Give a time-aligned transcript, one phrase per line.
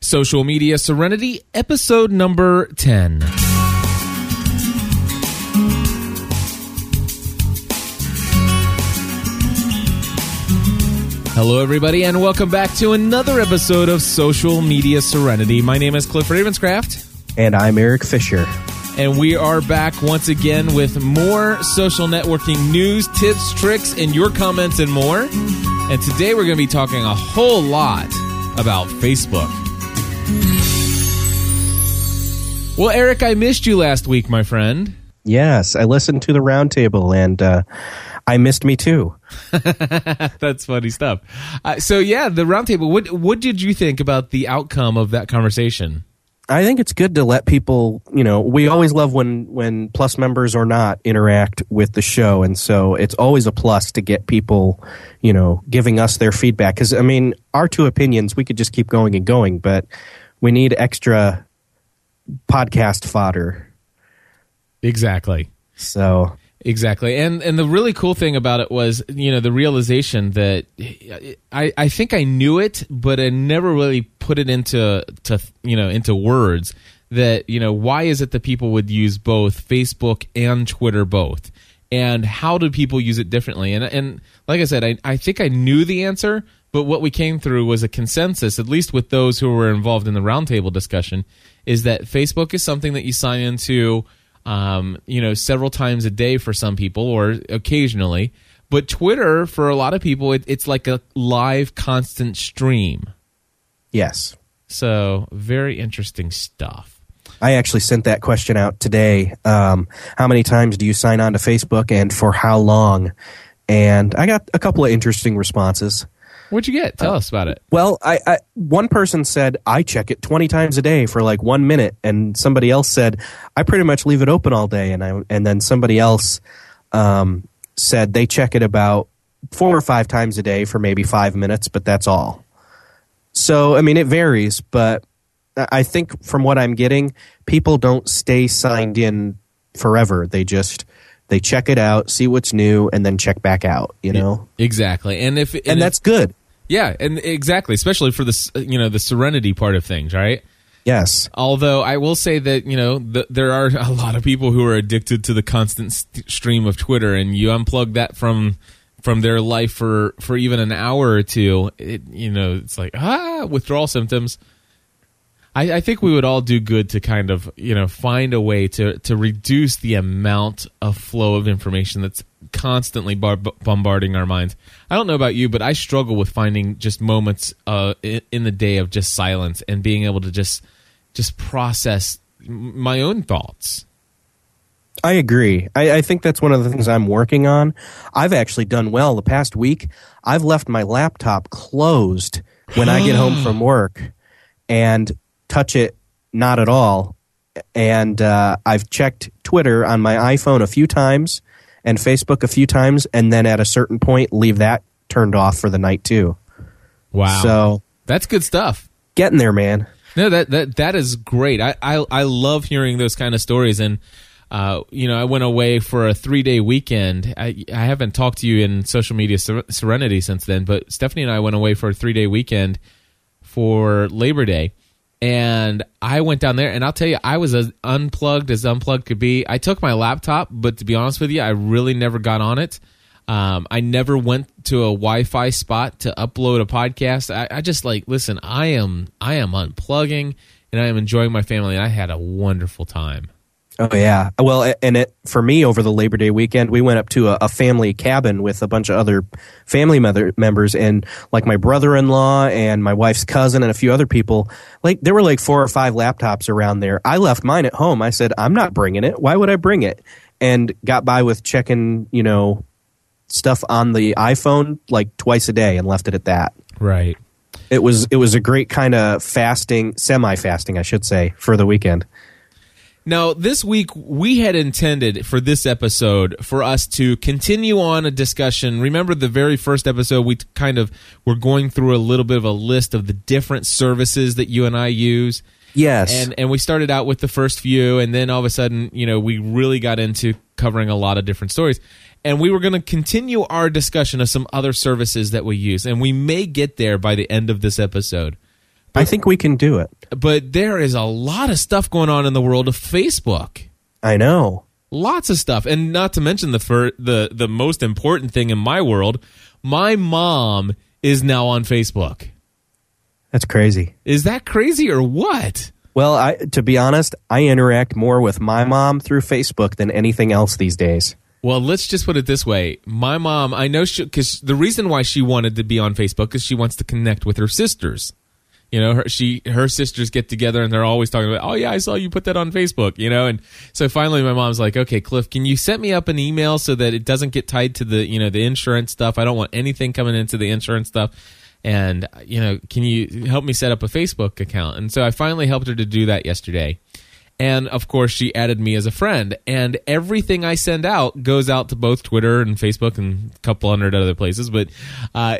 [0.00, 3.20] Social Media Serenity, episode number 10.
[11.34, 15.62] Hello, everybody, and welcome back to another episode of Social Media Serenity.
[15.62, 17.04] My name is Cliff Ravenscraft.
[17.36, 18.46] And I'm Erik Fisher.
[18.98, 24.30] And we are back once again with more social networking news, tips, tricks, and your
[24.30, 25.28] comments and more.
[25.30, 28.06] And today we're going to be talking a whole lot
[28.58, 29.67] about Facebook.
[32.78, 34.94] Well, Erik, I missed you last week, my friend.
[35.24, 37.64] Yes, I listened to the roundtable and uh,
[38.24, 39.16] I missed me too.
[39.50, 41.20] That's funny stuff.
[41.64, 42.88] Uh, so, yeah, the roundtable.
[42.88, 46.04] What what did you think about the outcome of that conversation?
[46.48, 50.16] I think it's good to let people, you know, we always love when when plus
[50.16, 54.28] members or not interact with the show and so it's always a plus to get
[54.28, 54.84] people,
[55.20, 58.72] you know, giving us their feedback cuz I mean, our two opinions, we could just
[58.72, 59.84] keep going and going, but
[60.40, 61.44] we need extra
[62.48, 63.72] podcast fodder.
[64.82, 65.50] Exactly.
[65.74, 67.16] So Exactly.
[67.16, 70.66] And and the really cool thing about it was, you know, the realization that
[71.52, 75.76] I I think I knew it, but I never really put it into to you
[75.76, 76.74] know, into words
[77.10, 81.50] that, you know, why is it that people would use both Facebook and Twitter both?
[81.90, 83.72] And how do people use it differently?
[83.72, 87.10] And and like I said, I I think I knew the answer, but what we
[87.10, 90.72] came through was a consensus, at least with those who were involved in the roundtable
[90.72, 91.24] discussion,
[91.68, 94.04] is that Facebook is something that you sign into
[94.48, 98.32] um, you know, several times a day for some people or occasionally.
[98.70, 103.04] But Twitter, for a lot of people, it, it's like a live, constant stream.
[103.92, 104.36] Yes.
[104.66, 106.98] So, very interesting stuff.
[107.42, 109.34] I actually sent that question out today.
[109.44, 113.12] Um, how many times do you sign on to Facebook and for how long?
[113.68, 116.06] And I got a couple of interesting responses.
[116.50, 116.96] What'd you get?
[116.96, 117.62] Tell uh, us about it.
[117.70, 121.42] Well, I, I, one person said I check it twenty times a day for like
[121.42, 123.20] one minute, and somebody else said
[123.56, 126.40] I pretty much leave it open all day, and I and then somebody else
[126.92, 127.46] um,
[127.76, 129.08] said they check it about
[129.52, 132.44] four or five times a day for maybe five minutes, but that's all.
[133.32, 135.04] So I mean, it varies, but
[135.56, 137.14] I think from what I'm getting,
[137.46, 139.38] people don't stay signed in
[139.76, 140.26] forever.
[140.26, 140.84] They just
[141.28, 143.94] they check it out, see what's new, and then check back out.
[144.02, 146.34] You know exactly, and if and, and that's good.
[146.68, 150.42] Yeah, and exactly, especially for the you know the serenity part of things, right?
[150.84, 151.28] Yes.
[151.34, 154.64] Although I will say that you know the, there are a lot of people who
[154.64, 158.56] are addicted to the constant st- stream of Twitter, and you unplug that from
[159.02, 162.92] from their life for for even an hour or two, it you know it's like
[162.94, 164.38] ah withdrawal symptoms.
[165.58, 168.40] I, I think we would all do good to kind of you know find a
[168.40, 174.24] way to to reduce the amount of flow of information that's constantly bar- bombarding our
[174.24, 174.54] minds.
[174.88, 178.52] I don't know about you, but I struggle with finding just moments uh, in the
[178.52, 180.64] day of just silence and being able to just
[181.12, 183.84] just process my own thoughts.
[185.02, 185.66] I agree.
[185.74, 187.74] I, I, think that's one of the things I'm working on.
[188.14, 189.88] I've actually done well the past week.
[190.22, 192.42] I've left my laptop closed
[192.74, 194.12] when I get home from work
[194.68, 195.10] and
[195.48, 195.96] touch it
[196.32, 197.16] not at all.
[197.74, 201.42] And uh, I've checked Twitter on my iPhone a few times
[201.84, 205.58] and Facebook a few times, and then at a certain point, leave that turned off
[205.58, 206.36] for the night too.
[207.12, 207.40] Wow!
[207.42, 208.88] So that's good stuff.
[209.14, 209.86] Getting there, man.
[210.16, 211.60] No, that that that is great.
[211.60, 213.98] I I, I love hearing those kind of stories and.
[214.50, 217.34] Uh, you know, I went away for a three day weekend.
[217.36, 221.24] I, I haven't talked to you in social media ser- serenity since then, but Stephanie
[221.24, 222.78] and I went away for a three day weekend
[223.42, 224.72] for Labor Day
[225.20, 229.06] and I went down there, and I'll tell you, I was as unplugged as unplugged
[229.06, 229.44] could be.
[229.48, 232.58] I took my laptop, but to be honest with you, I really never got on
[232.58, 232.78] it.
[233.26, 237.34] Um, I never went to a Wi-Fi spot to upload a podcast.
[237.34, 238.40] I, I just like listen.
[238.42, 240.34] I am I am unplugging,
[240.72, 241.74] and I am enjoying my family.
[241.74, 243.30] And I had a wonderful time.
[243.80, 244.30] Oh yeah.
[244.38, 247.38] Well, and it for me over the Labor Day weekend, we went up to a,
[247.42, 249.24] a family cabin with a bunch of other
[249.66, 254.06] family mother, members, and like my brother-in-law and my wife's cousin and a few other
[254.06, 254.50] people.
[254.82, 257.00] Like there were like four or five laptops around there.
[257.04, 258.02] I left mine at home.
[258.02, 259.20] I said, I'm not bringing it.
[259.20, 260.02] Why would I bring it?
[260.40, 262.64] And got by with checking, you know,
[263.28, 266.52] stuff on the iPhone like twice a day and left it at that.
[266.80, 267.16] Right.
[267.70, 271.66] It was it was a great kind of fasting, semi-fasting, I should say, for the
[271.66, 272.06] weekend.
[273.08, 278.10] Now, this week we had intended for this episode for us to continue on a
[278.10, 278.82] discussion.
[278.82, 280.92] Remember the very first episode we kind of
[281.24, 284.66] were going through a little bit of a list of the different services that you
[284.66, 285.42] and I use.
[285.72, 286.12] Yes.
[286.12, 288.90] And and we started out with the first few and then all of a sudden,
[288.92, 291.80] you know, we really got into covering a lot of different stories.
[292.26, 295.86] And we were going to continue our discussion of some other services that we use
[295.86, 298.36] and we may get there by the end of this episode.
[298.94, 299.90] I think we can do it.
[300.10, 303.68] But there is a lot of stuff going on in the world of Facebook.
[304.02, 304.64] I know.
[304.90, 308.56] Lots of stuff, and not to mention the fir- the the most important thing in
[308.56, 309.22] my world.
[309.62, 312.28] My mom is now on Facebook.
[313.30, 313.96] That's crazy.
[314.04, 315.72] Is that crazy or what?
[315.92, 320.32] Well, I, to be honest, I interact more with my mom through Facebook than anything
[320.32, 321.16] else these days.
[321.42, 322.78] Well, let's just put it this way.
[322.86, 326.34] My mom, I know she, because the reason why she wanted to be on Facebook
[326.34, 328.12] is she wants to connect with her sisters.
[328.70, 331.70] You know, her, she, her sisters get together and they're always talking about, oh yeah,
[331.70, 333.26] I saw you put that on Facebook, you know?
[333.26, 333.40] And
[333.72, 336.74] so finally my mom's like, okay, Cliff, can you set me up an email so
[336.74, 339.18] that it doesn't get tied to the, you know, the insurance stuff?
[339.18, 341.12] I don't want anything coming into the insurance stuff.
[341.64, 344.76] And, you know, can you help me set up a Facebook account?
[344.76, 346.78] And so I finally helped her to do that yesterday.
[347.40, 349.36] And of course, she added me as a friend.
[349.46, 353.70] And everything I send out goes out to both Twitter and Facebook and a couple
[353.70, 354.50] hundred other places.
[354.50, 354.68] But
[355.14, 355.38] uh,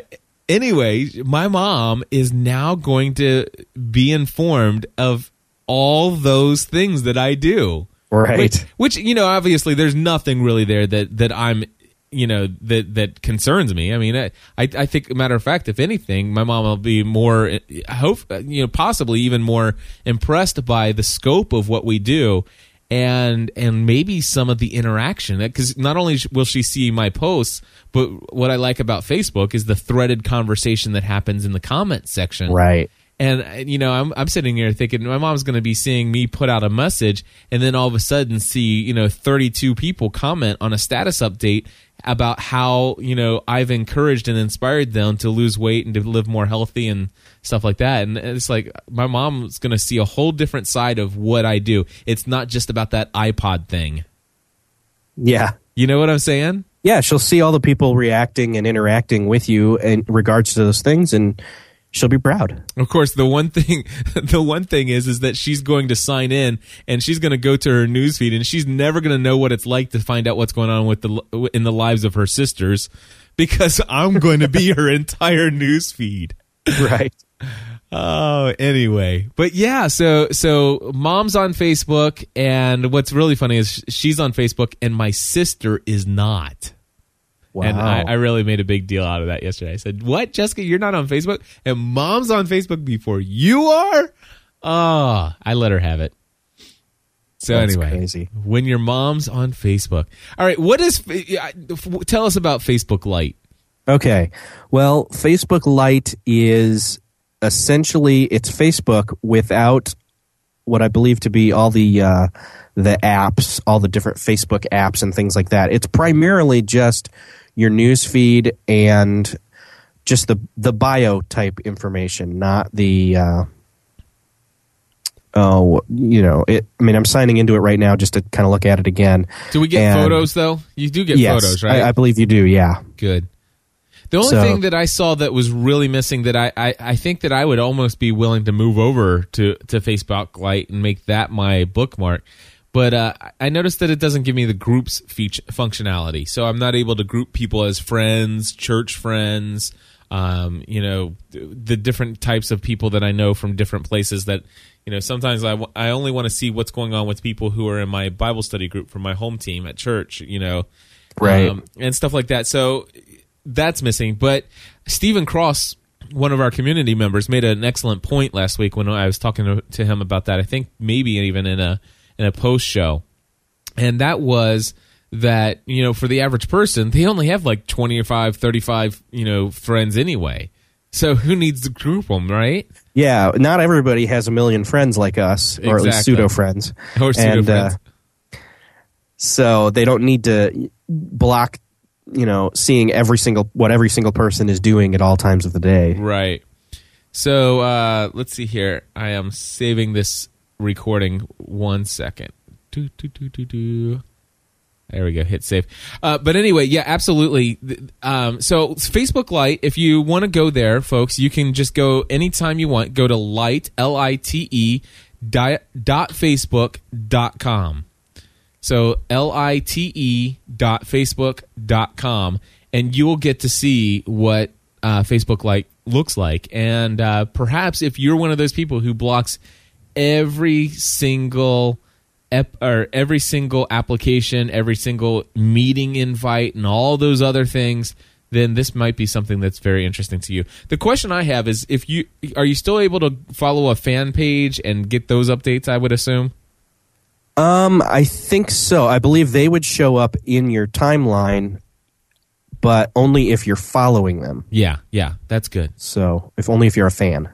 [0.49, 3.45] anyway, my mom is now going to
[3.89, 5.31] be informed of
[5.67, 7.87] all those things that I do.
[8.11, 8.39] Right.
[8.39, 11.63] Which, which, you know, obviously, there's nothing really there that that I'm,
[12.11, 13.93] you know, that that concerns me.
[13.93, 17.47] I mean, I I think, matter of fact, if anything, my mom will be more,
[17.47, 19.75] eh, hope, eh, you know, possibly even more
[20.05, 22.45] impressed by the scope of what we do.
[22.91, 27.61] And and maybe some of the interaction because not only will she see my posts,
[27.91, 32.09] but what I like about Facebook is the threaded conversation that happens in the comment
[32.09, 32.51] section.
[32.51, 32.89] Right.
[33.19, 36.11] And uh, you know, I'm I'm sitting here thinking my mom's going to be seeing
[36.11, 39.75] me put out a message, and then all of a sudden see you know 32
[39.75, 41.67] people comment on a status update
[42.03, 46.27] about how you know I've encouraged and inspired them to lose weight and to live
[46.27, 47.09] more healthy and
[47.41, 48.03] stuff like that.
[48.03, 51.59] And it's like my mom's going to see a whole different side of what I
[51.59, 51.85] do.
[52.05, 54.05] It's not just about that iPod thing.
[55.17, 55.53] Yeah.
[55.75, 56.65] You know what I'm saying?
[56.83, 60.81] Yeah, she'll see all the people reacting and interacting with you in regards to those
[60.81, 61.41] things and
[61.91, 62.63] she'll be proud.
[62.77, 66.31] Of course, the one thing the one thing is is that she's going to sign
[66.31, 69.37] in and she's going to go to her newsfeed and she's never going to know
[69.37, 72.13] what it's like to find out what's going on with the in the lives of
[72.13, 72.89] her sisters
[73.37, 76.33] because I'm going to be her entire newsfeed.
[76.79, 77.13] Right.
[77.91, 84.19] Oh, anyway, but yeah, so so mom's on Facebook, and what's really funny is she's
[84.19, 86.71] on Facebook, and my sister is not.
[87.53, 87.63] Wow.
[87.63, 89.73] And I, I really made a big deal out of that yesterday.
[89.73, 90.63] I said, "What, Jessica?
[90.63, 94.13] You're not on Facebook, and mom's on Facebook before you are."
[94.61, 96.13] Oh, I let her have it.
[97.39, 98.29] So That's anyway, crazy.
[98.43, 100.05] when your mom's on Facebook,
[100.37, 100.59] all right.
[100.59, 101.01] What is?
[102.05, 103.37] Tell us about Facebook Lite.
[103.87, 104.29] Okay.
[104.69, 106.99] Well, Facebook Lite is
[107.41, 109.95] essentially it's Facebook without
[110.65, 112.27] what I believe to be all the uh,
[112.75, 115.71] the apps, all the different Facebook apps and things like that.
[115.71, 117.09] It's primarily just
[117.55, 119.35] your news feed and
[120.05, 123.43] just the the bio type information, not the uh,
[125.33, 126.65] oh you know it.
[126.79, 128.87] I mean, I'm signing into it right now just to kind of look at it
[128.87, 129.27] again.
[129.51, 130.59] Do we get And- photos though?
[130.75, 131.81] You do get yes, photos, right?
[131.81, 132.45] I, I believe you do.
[132.45, 132.81] Yeah.
[132.97, 133.27] Good.
[134.09, 136.95] The only So- thing that I saw that was really missing that I, I, I
[136.95, 140.81] think that I would almost be willing to move over to, to Facebook Lite and
[140.81, 142.23] make that my bookmark.
[142.71, 146.27] But uh, I noticed that it doesn't give me the groups feature, functionality.
[146.27, 149.71] So I'm not able to group people as friends, church friends,
[150.11, 154.43] um, you know, the different types of people that I know from different places that,
[154.85, 157.49] you know, sometimes I, w- I only want to see what's going on with people
[157.49, 160.65] who are in my Bible study group from my home team at church, you know,
[161.19, 161.49] Right.
[161.49, 162.45] um, and stuff like that.
[162.47, 162.87] So
[163.45, 164.13] that's missing.
[164.15, 164.45] But
[164.87, 165.75] Stephen Cross,
[166.11, 169.45] one of our community members, made an excellent point last week when I was talking
[169.45, 170.39] to, to him about that.
[170.39, 171.79] I think maybe even in a
[172.19, 173.01] in a post show,
[173.75, 174.75] and that was
[175.11, 179.49] that you know for the average person they only have like 25 35 you know
[179.49, 180.51] friends anyway
[180.91, 185.17] so who needs to group them right Yeah, not everybody has a million friends like
[185.17, 186.73] us, or at least pseudo friends.
[187.01, 187.69] or pseudo And, uh,
[189.17, 191.59] So they don't need to block,
[192.11, 195.53] you know, seeing every single what every single person is doing at all times of
[195.53, 195.93] the day.
[195.93, 196.43] Right.
[197.11, 198.83] So uh, let's see here.
[198.95, 202.33] I am saving this recording one second.
[202.71, 204.01] Do, do, do, do, do.
[204.89, 205.23] There we go.
[205.23, 205.67] Hit save.
[206.01, 207.59] Uh, but anyway, yeah, absolutely.
[208.01, 212.05] Um, so Facebook Lite, if you want to go there, folks, you can just go
[212.09, 212.93] anytime you want.
[212.95, 214.81] Go to light, L I T E,
[215.27, 217.85] di- dot Facebook dot com.
[218.61, 222.39] So L I T E dot Facebook dot com,
[222.73, 224.51] and you will get to see what
[224.81, 226.47] uh, Facebook Lite looks like.
[226.51, 229.37] And uh, perhaps if you're one of those people who blocks
[229.99, 231.79] every single
[232.31, 237.95] ep- or every single application, every single meeting invite, and all those other things
[238.31, 240.45] then this might be something that's very interesting to you.
[240.67, 244.11] The question I have is if you are you still able to follow a fan
[244.13, 246.31] page and get those updates, I would assume?
[247.37, 248.85] Um, I think so.
[248.85, 251.61] I believe they would show up in your timeline,
[252.59, 254.45] but only if you're following them.
[254.49, 255.71] Yeah, yeah, that's good.
[255.77, 257.29] So, if only if you're a fan.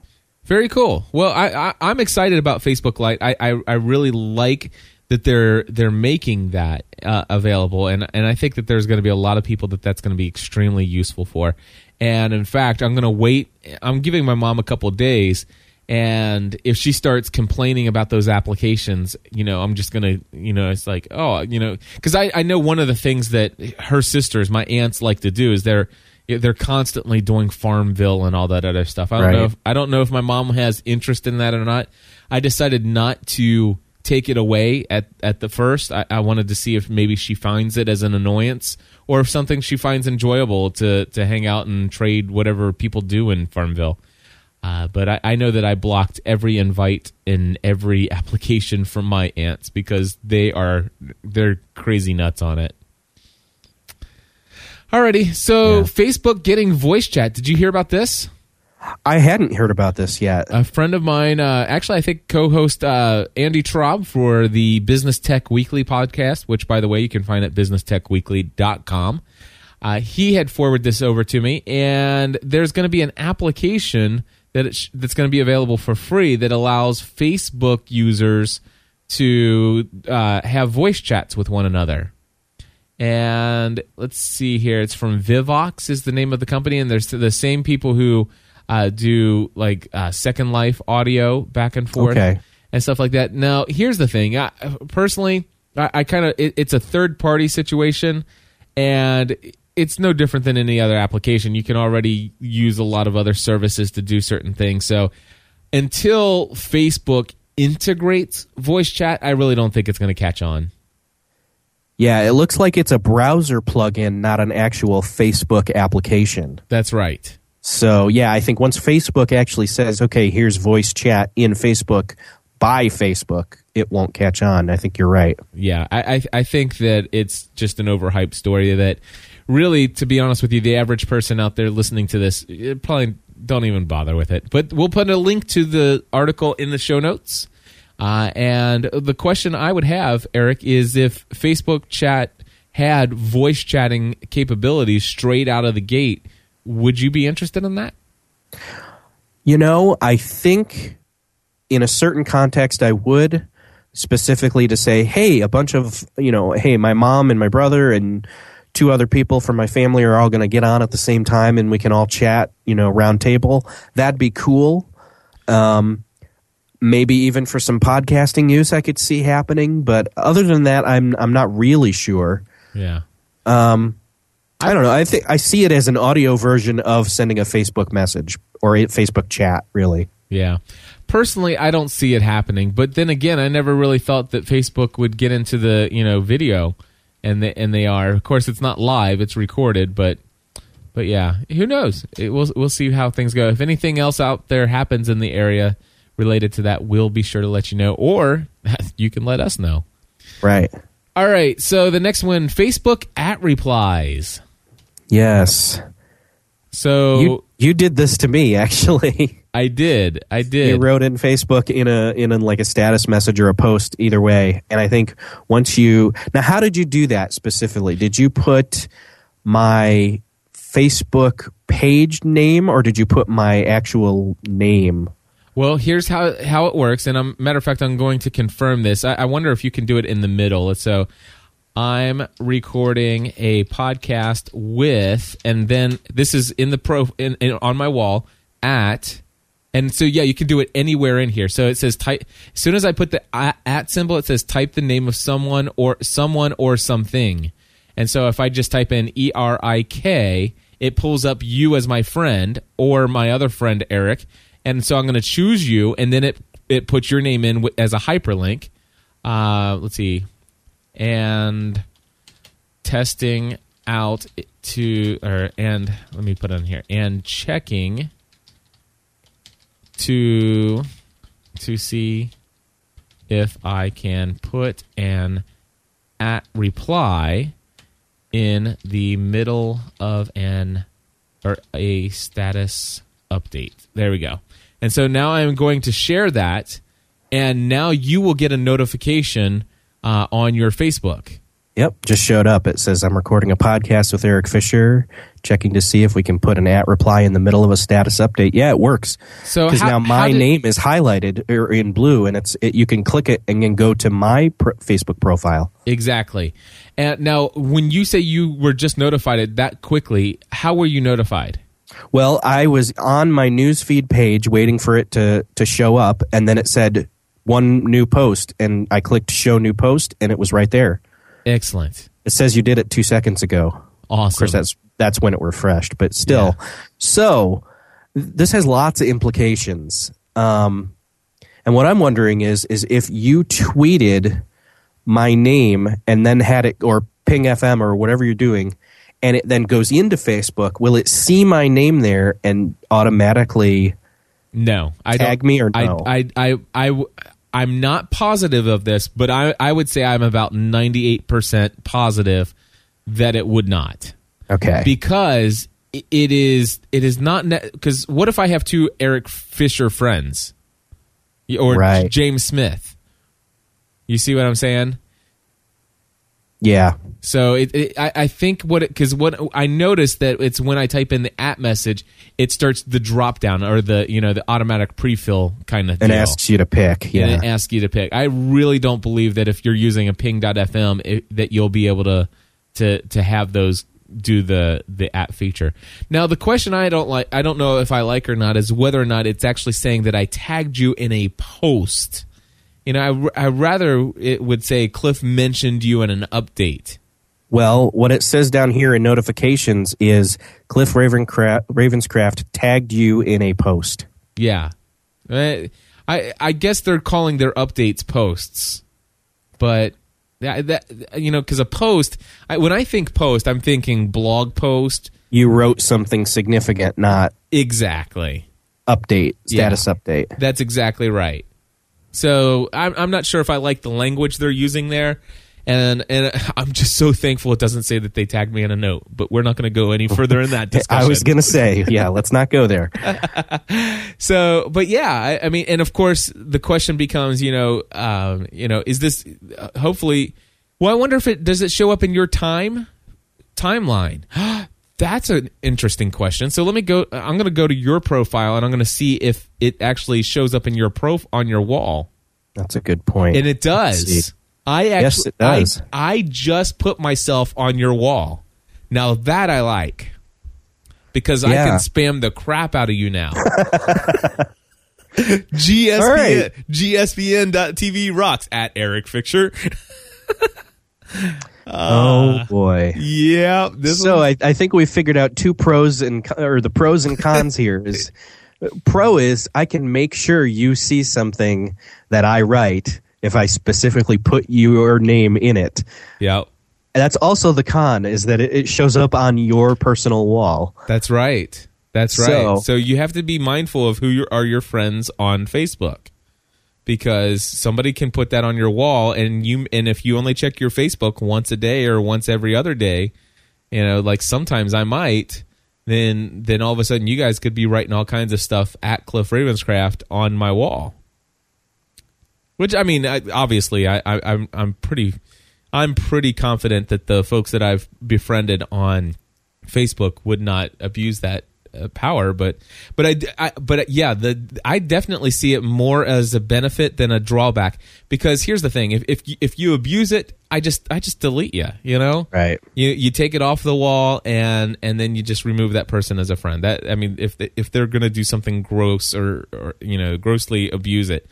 [0.45, 1.05] Very cool.
[1.11, 3.17] Well, I, I am excited about Facebook Lite.
[3.21, 4.71] I, I I really like
[5.09, 9.03] that they're they're making that uh, available, and and I think that there's going to
[9.03, 11.55] be a lot of people that that's going to be extremely useful for.
[11.99, 13.51] And in fact, I'm going to wait.
[13.81, 15.47] I'm giving my mom a couple days,
[15.89, 20.53] and if she starts complaining about those applications, you know, I'm just going to, you
[20.53, 23.59] know, it's like, oh, you know, because I I know one of the things that
[23.79, 25.89] her sisters, my aunts, like to do is they're
[26.27, 29.11] they're constantly doing Farmville and all that other stuff.
[29.11, 29.35] I don't Right.
[29.37, 29.43] know.
[29.45, 31.87] If, I don't know if my mom has interest in that or not.
[32.31, 35.91] I decided not to take it away at at the first.
[35.91, 38.77] I, I wanted to see if maybe she finds it as an annoyance
[39.07, 43.29] or if something she finds enjoyable to to hang out and trade whatever people do
[43.31, 43.99] in Farmville.
[44.63, 49.31] Uh, but I, I know that I blocked every invite in every application from my
[49.37, 50.89] aunts because they are
[51.23, 52.75] they're crazy nuts on it.
[54.93, 55.83] Alrighty, so Yeah.
[55.83, 57.33] Facebook getting voice chat.
[57.33, 58.29] Did you hear about this?
[59.03, 60.45] I hadn't heard about this yet.
[60.51, 65.17] A friend of mine, uh, actually, I think co-host uh, Andy Traub for the Business
[65.17, 69.21] Tech Weekly podcast, which, by the way, you can find at businesstechweekly.com.
[69.81, 74.23] Uh, he had forwarded this over to me, and there's going to be an application
[74.53, 78.61] that it sh- that's going to be available for free that allows Facebook users
[79.09, 82.13] to uh, have voice chats with one another.
[82.99, 84.79] And let's see here.
[84.81, 88.29] It's from Vivox is the name of the company, and there's the same people who
[88.69, 92.39] uh, do like uh, Second Life audio back and forth Okay.
[92.71, 93.33] and stuff like that.
[93.33, 94.37] Now, here's the thing.
[94.37, 94.49] I,
[94.87, 98.23] personally, I, I kind of it, it's a third party situation,
[98.77, 99.35] and
[99.75, 101.53] it's no different than any other application.
[101.53, 104.85] You can already use a lot of other services to do certain things.
[104.85, 105.11] So
[105.73, 110.71] until Facebook integrates voice chat, I really don't think it's going to catch on.
[111.97, 116.59] Yeah, it looks like it's a browser plugin, not an actual Facebook application.
[116.67, 117.37] That's right.
[117.61, 122.15] So, yeah, I think once Facebook actually says, okay, here's voice chat in Facebook
[122.59, 124.69] by Facebook, it won't catch on.
[124.69, 125.37] I think you're right.
[125.53, 128.99] Yeah, I, I I think that it's just an overhyped story that
[129.47, 132.75] really, to be honest with you, the average person out there listening to this eh,
[132.81, 134.49] probably don't even bother with it.
[134.49, 137.47] But we'll put a link to the article in the show notes.
[137.97, 142.31] Uh, and the question I would have, Erik, is if Facebook chat
[142.71, 146.25] had voice chatting capabilities straight out of the gate,
[146.65, 147.93] would you be interested in that?
[149.43, 150.97] You know, I think
[151.69, 153.47] in a certain context I would
[153.93, 157.91] specifically to say, hey, a bunch of, you know, hey, my mom and my brother
[157.91, 158.27] and
[158.73, 161.23] two other people from my family are all going to get on at the same
[161.23, 163.65] time and we can all chat, you know, round table.
[163.93, 164.89] That'd be cool.
[165.47, 166.03] Um,
[166.81, 171.15] maybe even for some podcasting use I could see happening, but other than that I'm
[171.17, 172.43] I'm not really sure.
[172.73, 173.01] Yeah.
[173.45, 173.99] Um,
[174.59, 174.91] I don't know.
[174.91, 178.75] I think I see it as an audio version of sending a Facebook message or
[178.75, 180.09] a Facebook chat, really.
[180.29, 180.57] Yeah.
[181.07, 184.97] Personally, I don't see it happening, but then again, I never really thought that Facebook
[184.97, 186.75] would get into the, you know, video
[187.21, 188.09] and they, and they are.
[188.09, 190.17] Of course, it's not live, it's recorded, but
[190.93, 192.05] but yeah, who knows?
[192.17, 193.49] It, we'll we'll see how things go.
[193.49, 195.75] If anything else out there happens in the area
[196.17, 198.47] related to that, we'll be sure to let you know or
[198.97, 199.85] you can let us know.
[200.41, 200.71] Right.
[201.15, 204.41] All right, so the next one, Facebook at replies.
[205.07, 205.81] Yes.
[206.71, 209.43] So You you did this to me actually.
[209.53, 210.25] I did.
[210.29, 210.67] I did.
[210.71, 213.95] you wrote in Facebook in a in a, like a status message or a post
[213.97, 214.63] either way.
[214.69, 215.15] And I think
[215.47, 217.95] once you Now how did you do that specifically?
[217.95, 218.89] Did you put
[219.45, 220.21] my
[220.53, 225.09] Facebook page name or did you put my actual name?
[225.55, 228.83] Well, here's how how it works, and I'm matter of fact, I'm going to confirm
[228.83, 229.05] this.
[229.05, 230.75] I, I wonder if you can do it in the middle.
[230.75, 231.07] So,
[231.77, 237.77] I'm recording a podcast with, and then this is in the pro in, in, on
[237.77, 238.27] my wall
[238.61, 239.21] at,
[239.73, 241.47] and so yeah, you can do it anywhere in here.
[241.47, 242.23] So it says type.
[242.53, 245.69] As soon as I put the at, symbol, it says type the name of someone
[245.77, 247.53] or someone or something.
[247.95, 251.75] And so if I just type in E R I K, it pulls up you
[251.77, 254.25] as my friend or my other friend Eric.
[254.65, 257.67] And so I'm going to choose you, and then it it puts your name in
[257.77, 258.69] as a hyperlink.
[259.23, 260.25] Uh, let's see,
[260.95, 261.83] and
[262.83, 263.57] testing
[263.87, 264.25] out
[264.61, 268.09] to or and let me put on here and checking
[269.97, 270.81] to
[271.59, 272.31] to see
[273.29, 275.43] if I can put an
[276.19, 277.53] at reply
[278.31, 280.85] in the middle of an
[281.43, 283.87] or a status update.
[283.93, 284.39] There we go.
[284.85, 286.79] And so now I'm going to share that,
[287.31, 289.63] and now you will get a notification
[290.03, 291.39] uh, on your Facebook.
[291.75, 292.67] Yep, just showed up.
[292.67, 295.07] It says I'm recording a podcast with Erik Fisher,
[295.41, 297.77] checking to see if we can put an at reply in the middle of a
[297.77, 298.51] status update.
[298.53, 299.17] Yeah, it works.
[299.43, 302.85] So because now my did- name is highlighted or in blue, and it's it, you
[302.85, 305.71] can click it and then go to my pr- Facebook profile.
[305.87, 306.53] Exactly.
[306.95, 311.01] And now, when you say you were just notified it that quickly, how were you
[311.01, 311.59] notified?
[312.11, 316.47] Well, I was on my newsfeed page waiting for it to to show up, and
[316.47, 317.09] then it said
[317.43, 321.01] one new post, and I clicked show new post, and it was right there.
[321.45, 322.09] Excellent.
[322.25, 323.83] It says you did it two seconds ago.
[324.09, 324.35] Awesome.
[324.35, 326.55] Of course, that's that's when it refreshed, but still.
[326.97, 327.63] So
[328.13, 330.11] this has lots of implications.
[330.35, 330.95] Um,
[331.65, 334.43] and what I'm wondering is is if you tweeted
[335.05, 338.75] my name and then had it or Ping FM or whatever you're doing,
[339.25, 343.95] and it then goes into Facebook, will it see my name there and automatically?
[344.53, 345.99] No, I Tag me or I, no?
[346.05, 347.03] I, I, I,
[347.51, 352.53] I'm not positive of this, but I, I would say I'm about 98% positive
[353.07, 354.13] that it would not.
[354.47, 354.83] Okay.
[354.85, 360.53] because it is it is not because what if I have two Eric Fisher friends
[361.59, 362.11] or Right.
[362.11, 362.95] James Smith?
[364.05, 364.99] You see what I'm saying?
[366.61, 366.93] Yeah.
[367.21, 370.77] So it, it I, I think what it because what I noticed that it's when
[370.77, 372.05] I type in the at message,
[372.37, 376.11] it starts the drop down or the you know the automatic pre-fill kind of And
[376.11, 376.19] deal.
[376.21, 377.13] asks you to pick.
[377.13, 377.25] Yeah.
[377.27, 378.13] and it asks you to pick.
[378.13, 382.03] I really don't believe that if you're using a ping.fm it, that you'll be able
[382.05, 382.29] to
[382.75, 383.85] to to have those
[384.15, 385.73] do the the at feature.
[386.11, 388.71] Now the question I don't like I don't know if I like or not is
[388.71, 392.25] whether or not it's actually saying that I tagged you in a post.
[392.85, 396.97] You know, I I rather it would say Cliff mentioned you in an update.
[397.49, 400.37] Well, what it says down here in notifications is
[400.67, 404.07] Cliff Ravencraft, Ravenscraft tagged you in a post.
[404.35, 404.71] Yeah.
[405.29, 405.67] Eh,
[406.07, 408.83] I I guess they're calling their updates posts.
[409.57, 409.93] But
[410.41, 410.85] that, that
[411.17, 412.17] you know cuz a post
[412.49, 418.49] I, when I think post I'm thinking blog post You wrote something significant, not exactly.
[418.87, 420.37] update, status update.
[420.37, 421.45] That's exactly right.
[422.15, 425.21] So I'm I'm not sure if I like the language they're using there.
[425.67, 428.75] And and I'm just so thankful it doesn't say that they tagged me in a
[428.75, 431.03] note, but we're not going to go any further in that discussion.
[431.05, 432.91] I was going to say, yeah, let's not go there.
[434.17, 438.47] So, but yeah, I, I mean, and of course, the question becomes, you know, um,
[438.51, 439.25] you know, is this
[439.57, 440.35] uh, hopefully?
[440.79, 442.87] Well, I wonder if it does it show up in your time
[443.55, 444.23] timeline.
[444.97, 446.49] That's an interesting question.
[446.49, 447.05] So let me go.
[447.11, 450.21] I'm going to go to your profile and I'm going to see if it actually
[450.21, 452.11] shows up in your pro on your wall,
[452.55, 453.35] That's a good point.
[453.35, 454.33] and it does.
[454.65, 455.81] I actually, Yes, it does.
[455.91, 458.45] I, I just put myself on your wall.
[458.89, 460.11] Now that I like
[461.11, 463.31] because I can spam the crap out of you now.
[465.15, 466.51] GSPN, All right.
[466.69, 469.07] GSPN.TV rocks at Erik
[471.67, 472.93] Oh uh, boy.
[472.97, 477.17] Yeah, So I, I think we figured out two pros and or the pros and
[477.17, 478.11] cons here is
[478.61, 481.75] uh, pro is I can make sure you see something
[482.09, 485.83] that I write if I specifically put your name in it.
[486.19, 486.43] yeah,
[486.93, 490.75] that's also the con is that it, it shows up on your personal wall.
[490.87, 491.67] that's right.
[491.93, 492.27] That's right.
[492.27, 496.07] So- So, you have to be mindful of who your, are your friends on Facebook.
[496.85, 500.59] Because somebody can put that on your wall, and you and if you only check
[500.59, 503.11] your Facebook once a day or once every other day,
[503.71, 505.43] you know, like sometimes I might,
[505.85, 508.75] then then all of a sudden you guys could be writing all kinds of stuff
[508.83, 510.93] at Cliff Ravenscraft on my wall.
[512.57, 515.15] Which I mean, I, obviously, I, I, I'm I'm pretty
[515.73, 519.15] I'm pretty confident that the folks that I've befriended on
[519.67, 521.45] Facebook would not abuse that
[521.93, 522.57] power, but
[522.95, 526.97] but I, I but uh, yeah, the I definitely see it more as a benefit
[526.97, 530.59] than a drawback because here's the thing: if if you, if you abuse it, I
[530.59, 532.59] just I just delete you, you know, Right.
[532.75, 536.19] you you take it off the wall and and then you just remove that person
[536.19, 536.63] as a friend.
[536.63, 540.69] That I mean, if if they're gonna do something gross or or you know grossly
[540.71, 541.27] abuse it.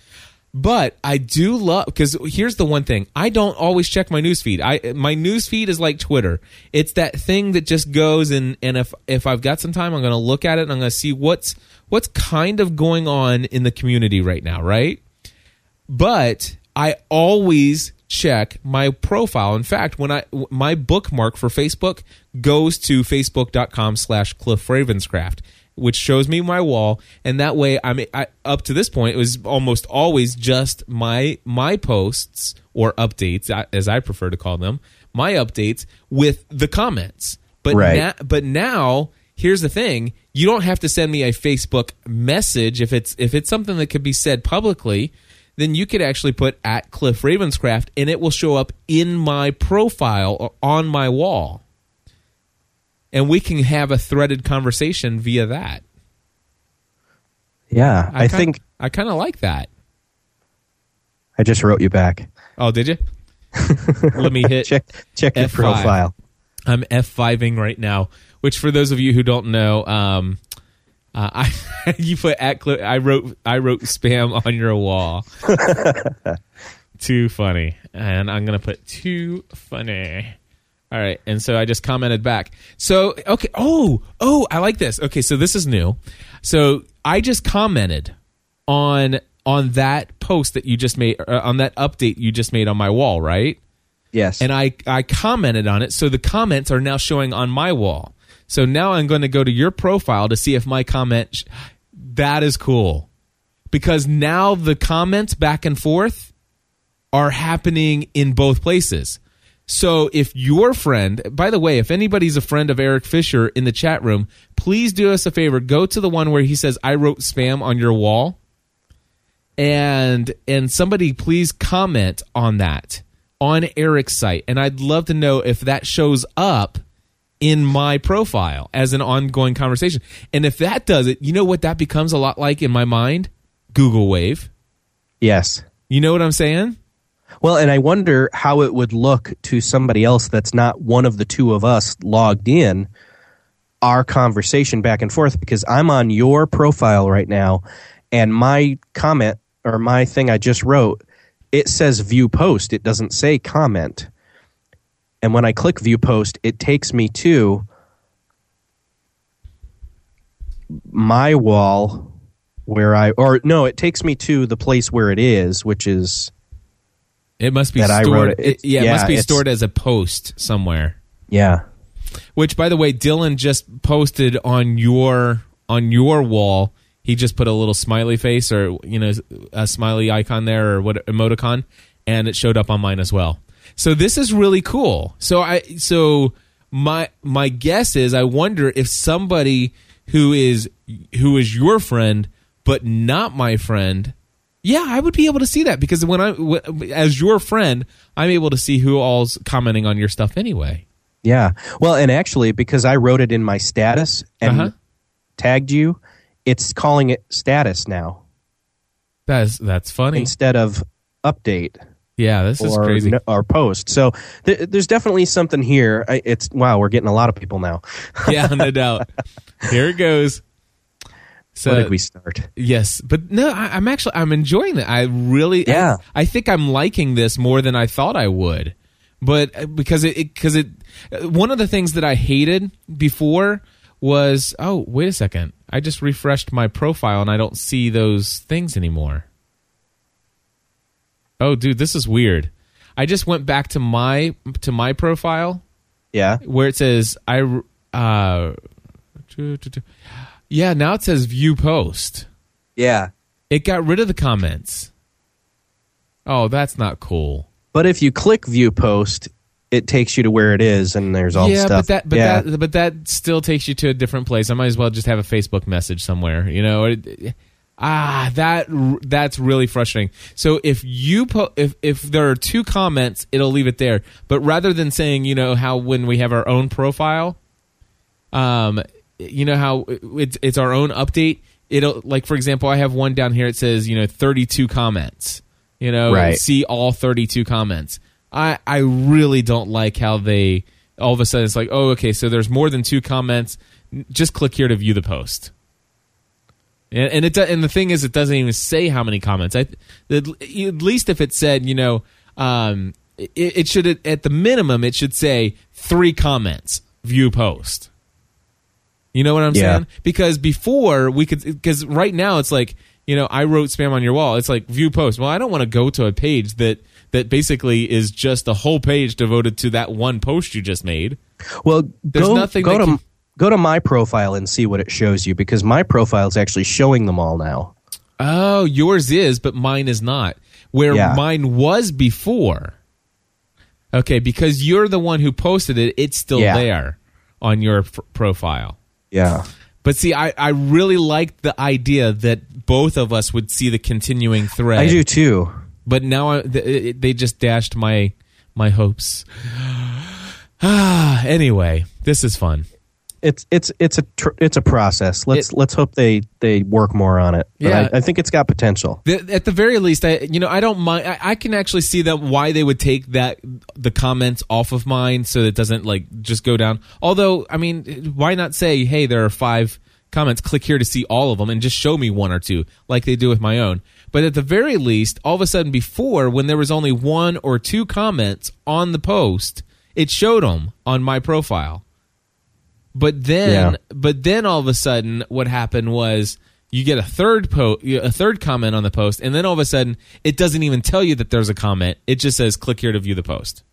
[0.56, 4.62] But I do love because here's the one thing I don't always check my newsfeed.
[4.62, 6.39] I my newsfeed is like Twitter.
[6.72, 10.02] It's that thing that just goes and and if if I've got some time, I'm
[10.02, 11.56] going to look at it and I'm going to see what's
[11.89, 15.00] what's kind of going on in the community right now, right?
[15.89, 19.56] but I always check my profile.
[19.56, 22.04] In fact, when I my bookmark for Facebook
[22.42, 25.39] goes to facebook.com slash Cliff Ravenscraft,
[25.75, 29.17] which shows me my wall, and that way I'm I, up to this point it
[29.19, 34.79] was almost always just my my posts or updates as I prefer to call them,
[35.13, 37.38] my updates with the comments.
[37.63, 37.97] But Right.
[37.97, 42.81] na- but now here's the thing: you don't have to send me a Facebook message
[42.81, 45.12] if it's if it's something that could be said publicly.
[45.55, 49.51] Then you could actually put at Cliff Ravenscraft, and it will show up in my
[49.51, 51.62] profile or on my wall,
[53.13, 55.84] and we can have a threaded conversation via that.
[57.69, 59.69] Yeah, I, kin- think I kind of like that.
[61.38, 62.30] I just wrote you back.
[62.58, 62.97] Oh, did you?
[64.15, 65.54] Let me hit Check check your F5.
[65.54, 66.15] profile.
[66.65, 68.10] I'm F5ing right now,
[68.41, 70.38] which for those of you who don't know, um,
[71.15, 71.30] uh,
[71.86, 75.26] I you put at I wrote I wrote spam on your wall.
[76.99, 80.34] too funny, and I'm gonna put too funny.
[80.93, 82.51] All right, and so I just commented back.
[82.77, 84.99] So okay, oh oh, I like this.
[84.99, 85.97] Okay, so this is new.
[86.43, 88.15] So I just commented
[88.67, 92.67] on on that post that you just made uh, on that update you just made
[92.67, 93.60] on my wall, right?
[94.13, 94.41] Yes.
[94.41, 95.91] and I, I commented on it.
[95.91, 98.13] So the comments are now showing on my wall.
[98.45, 101.36] So now I'm going to go to your profile to see if my comment.
[101.36, 101.43] Sh-
[102.13, 103.10] that is cool
[103.71, 106.32] because now the comments back and forth
[107.12, 109.17] are happening in both places.
[109.65, 113.63] So if your friend, by the way, if anybody's a friend of Erik Fisher in
[113.63, 115.60] the chat room, please do us a favor.
[115.60, 118.39] Go to the one where he says, I wrote spam on your wall.
[119.58, 123.04] And and somebody please comment on that
[123.39, 124.43] on Erik's site.
[124.47, 126.80] And I'd love to know if that shows up
[127.39, 130.02] in my profile as an ongoing conversation.
[130.32, 132.86] And if that does it, you know what that becomes a lot like in my
[132.86, 133.30] mind?
[133.73, 134.49] Google Wave.
[135.19, 135.63] yes.
[135.89, 136.78] You know what I'm saying?
[137.41, 141.17] Well, and I wonder how it would look to somebody else that's not one of
[141.17, 142.88] the two of us logged in,
[143.82, 147.63] our conversation back and forth, because I'm on your profile right now,
[148.12, 151.04] and my comment or my thing I just wrote,
[151.52, 152.74] it says view post.
[152.74, 154.10] It doesn't say comment.
[155.22, 157.65] And when I click view post, it takes me to
[160.91, 162.12] my wall
[162.65, 166.32] where I, or no, it takes me to the place where it is, which is
[167.43, 168.15] It must be That I stored.
[168.17, 168.39] wrote it.
[168.39, 170.95] It's- yeah, it must be stored as a post somewhere.
[171.29, 171.62] Yeah.
[172.36, 176.73] Which, by the way, Dylan just posted on your on your wall.
[177.03, 179.12] He just put a little smiley face or you know
[179.51, 181.63] a smiley icon there or what emoticon,
[182.08, 183.39] and it showed up on mine as well.
[183.75, 185.15] So this is really cool.
[185.19, 186.34] So I so
[186.71, 189.73] my my guess is I wonder if somebody
[190.08, 190.69] who is
[191.19, 192.27] who is your friend
[192.63, 194.13] but not my friend
[194.63, 197.86] yeah, I would be able to see that because when I, w- as your friend,
[198.17, 200.88] I'm able to see who all's commenting on your stuff anyway.
[201.21, 201.52] Yeah.
[201.80, 204.71] Well, and actually, because I wrote it in my status and Uh-huh.
[205.38, 205.99] tagged you,
[206.45, 208.23] it's calling it status now
[209.28, 210.19] That's that's funny.
[210.19, 210.84] instead of
[211.23, 211.78] update
[212.17, 213.12] Yeah, this is crazy.
[213.12, 213.88] no- or post.
[213.89, 214.12] So
[214.45, 216.04] th- there's definitely something here.
[216.10, 217.82] I, it's wow, we're getting a lot of people now.
[218.28, 219.10] yeah, no doubt.
[219.71, 220.41] Here it goes.
[221.56, 222.50] So Where did we start?
[222.56, 224.89] yes, but no, I, I'm actually I'm enjoying it.
[224.89, 225.98] I really, Yeah.
[226.16, 228.74] I, I think I'm liking this more than I thought I would.
[229.22, 230.68] But uh, because it because it,
[231.12, 233.62] uh, one of the things that I hated before
[234.02, 238.39] was oh wait a second, I just refreshed my profile and I don't see those
[238.39, 239.26] things anymore.
[241.39, 242.50] Oh, dude, this is weird.
[242.98, 245.63] I just went back to my to my profile
[246.12, 246.38] Yeah.
[246.46, 247.42] where it says I
[247.94, 248.54] uh
[250.54, 252.28] yeah now it says view post.
[252.76, 253.10] Yeah.
[253.50, 254.92] It got rid of the comments.
[256.26, 257.50] Oh, that's not cool.
[257.74, 259.30] But if you click view post,
[259.72, 261.80] it takes you to where it is, and there's all the yeah, stuff.
[261.80, 262.42] but that but yeah.
[262.42, 264.50] that but that still takes you to a different place.
[264.50, 266.86] I might as well just have a Facebook message somewhere, you know.
[266.86, 267.36] It-
[267.78, 268.68] ah, that
[269.02, 270.12] that's really frustrating.
[270.36, 274.04] So if you po- if if there are two comments, it'll leave it there.
[274.28, 277.38] But rather than saying, you know, how when we have our own profile,
[278.32, 278.82] um,
[279.19, 281.39] you know how it's it's our own update.
[281.69, 283.47] It'll like for example, I have one down here.
[283.47, 285.41] It says you know thirty two comments.
[285.80, 286.38] You know, Right.
[286.38, 287.99] see all thirty two comments.
[288.32, 290.65] I I really don't like how they
[290.99, 293.58] all of a sudden it's like oh okay so there's more than two comments.
[294.10, 295.52] Just click here to view the post.
[296.91, 299.56] And, and it and the thing is, it doesn't even say how many comments.
[299.56, 302.04] I at at least if it said, you know,
[302.38, 307.89] um, it, it should at the minimum it should say three comments, view post.
[309.13, 309.62] You know what I'm Yeah.
[309.76, 309.88] saying?
[310.04, 314.02] Because before we could, because right now it's like, you know, I wrote spam on
[314.02, 314.38] your wall.
[314.38, 315.19] It's like view post.
[315.19, 316.80] Well, I don't want to go to a page that
[317.12, 321.17] that basically is just a whole page devoted to that one post you just made.
[321.63, 322.99] Well, There's go, nothing go to can-
[323.38, 326.63] go to my profile and see what it shows you because my profile is actually
[326.63, 327.76] showing them all now.
[328.19, 330.38] Oh, yours is, but mine is not.
[330.71, 331.13] Where Yeah.
[331.15, 332.73] mine was before.
[333.93, 336.56] Okay, because you're the one who posted it, it's still Yeah.
[336.56, 336.97] there
[337.41, 338.78] on your f- profile.
[339.13, 339.45] Yeah.
[339.84, 343.78] But see, I, I really liked the idea that both of us would see the
[343.78, 344.80] continuing thread.
[344.80, 345.52] I do too.
[345.86, 348.13] But now I, th- they just dashed my
[348.56, 349.26] my hopes.
[350.65, 352.63] Ah, anyway, this is fun.
[353.23, 355.25] It's it's it's a tr- it's a process.
[355.25, 357.47] Let's It- let's hope they they work more on it.
[357.59, 357.89] But Yeah.
[357.93, 359.01] I, I think it's got potential.
[359.05, 361.07] The, at the very least, I you know I don't mind.
[361.07, 363.39] I, I can actually see them why they would take that
[363.75, 366.81] the comments off of mine so it doesn't like just go down.
[367.01, 369.79] Although I mean, why not say, hey, there are five
[370.12, 370.41] comments.
[370.41, 373.05] Click here to see all of them and just show me one or two like
[373.05, 373.81] they do with my own.
[374.12, 377.38] But at the very least, all of a sudden, before when there was only one
[377.41, 379.63] or two comments on the post,
[379.95, 381.83] it showed them on my profile.
[382.95, 383.77] But then, Yeah.
[383.89, 386.38] but then all of a sudden, what happened was
[386.71, 389.60] you get a third po- a third comment on the post, and then all of
[389.60, 391.97] a sudden, it doesn't even tell you that there's a comment.
[392.08, 393.63] It just says click here to view the post.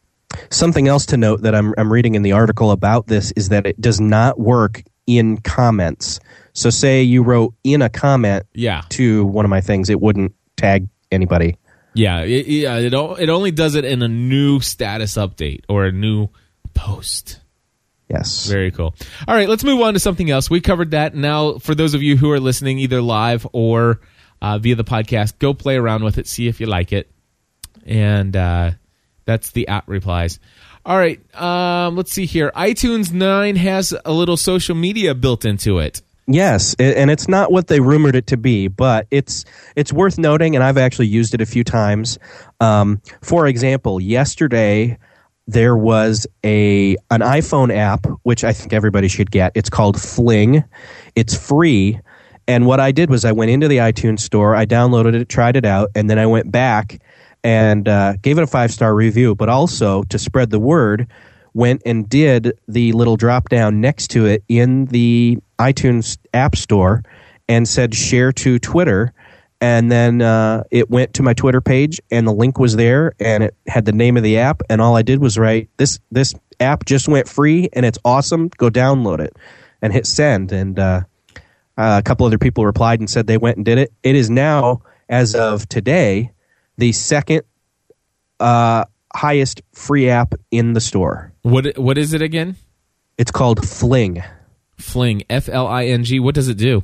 [0.51, 3.67] Something else to note that I'm I'm reading in the article about this is that
[3.67, 6.21] it does not work in comments.
[6.53, 10.33] So say you wrote in a comment Yeah, to one of my things, it wouldn't
[10.57, 11.57] tag anybody.
[11.95, 12.77] yeah, it, yeah.
[12.77, 16.29] It o- it only does it in a new status update or a new
[16.75, 17.40] post.
[18.11, 18.47] Yes.
[18.47, 18.95] Very cool.
[19.29, 20.51] All right, let's move on to something else.
[20.51, 21.15] We covered that.
[21.15, 24.01] Now, for those of you who are listening either live or
[24.43, 27.09] uh, via the podcast, go play around with it, see if you like it.
[27.87, 28.73] And uh,
[29.27, 30.41] that's the at replies.
[30.85, 32.51] All right, um, let's see here.
[32.57, 36.03] iTunes 9 has a little social media built into it.
[36.27, 39.45] Yes, and it's not what they rumored it to be, but it's
[39.75, 42.19] it's worth noting, and I've actually used it a few times.
[42.61, 44.99] Um, for example, yesterday
[45.53, 49.53] there was a an iPhone app which I think everybody should get.
[49.55, 50.65] It's called Fling.
[51.17, 51.99] It's free,
[52.47, 55.57] and what I did was I went into the iTunes store, I downloaded it, tried
[55.57, 57.01] it out, and then I went back
[57.43, 59.35] and uh, gave it a five star review.
[59.35, 61.09] But also to spread the word,
[61.55, 67.03] went and did the little drop down next to it in the iTunes App Store
[67.49, 69.13] and said share to Twitter.
[69.61, 73.45] And then uh, it went to my Twitter page, and the link was there, and
[73.45, 74.63] it had the name of the app.
[74.71, 78.49] And all I did was write this this app just went free, and it's awesome.
[78.57, 79.37] Go download it,
[79.83, 80.51] and hit send.
[80.53, 81.03] And uh,
[81.77, 83.93] uh, a couple other people replied and said they went and did it.
[84.03, 86.31] It is now, as of today,
[86.79, 87.43] the second
[88.39, 91.35] uh, highest free app in the store.
[91.43, 92.57] What What is it again?
[93.19, 94.23] It's called Fling.
[94.79, 96.19] Fling, F L I N G.
[96.19, 96.83] What does it do?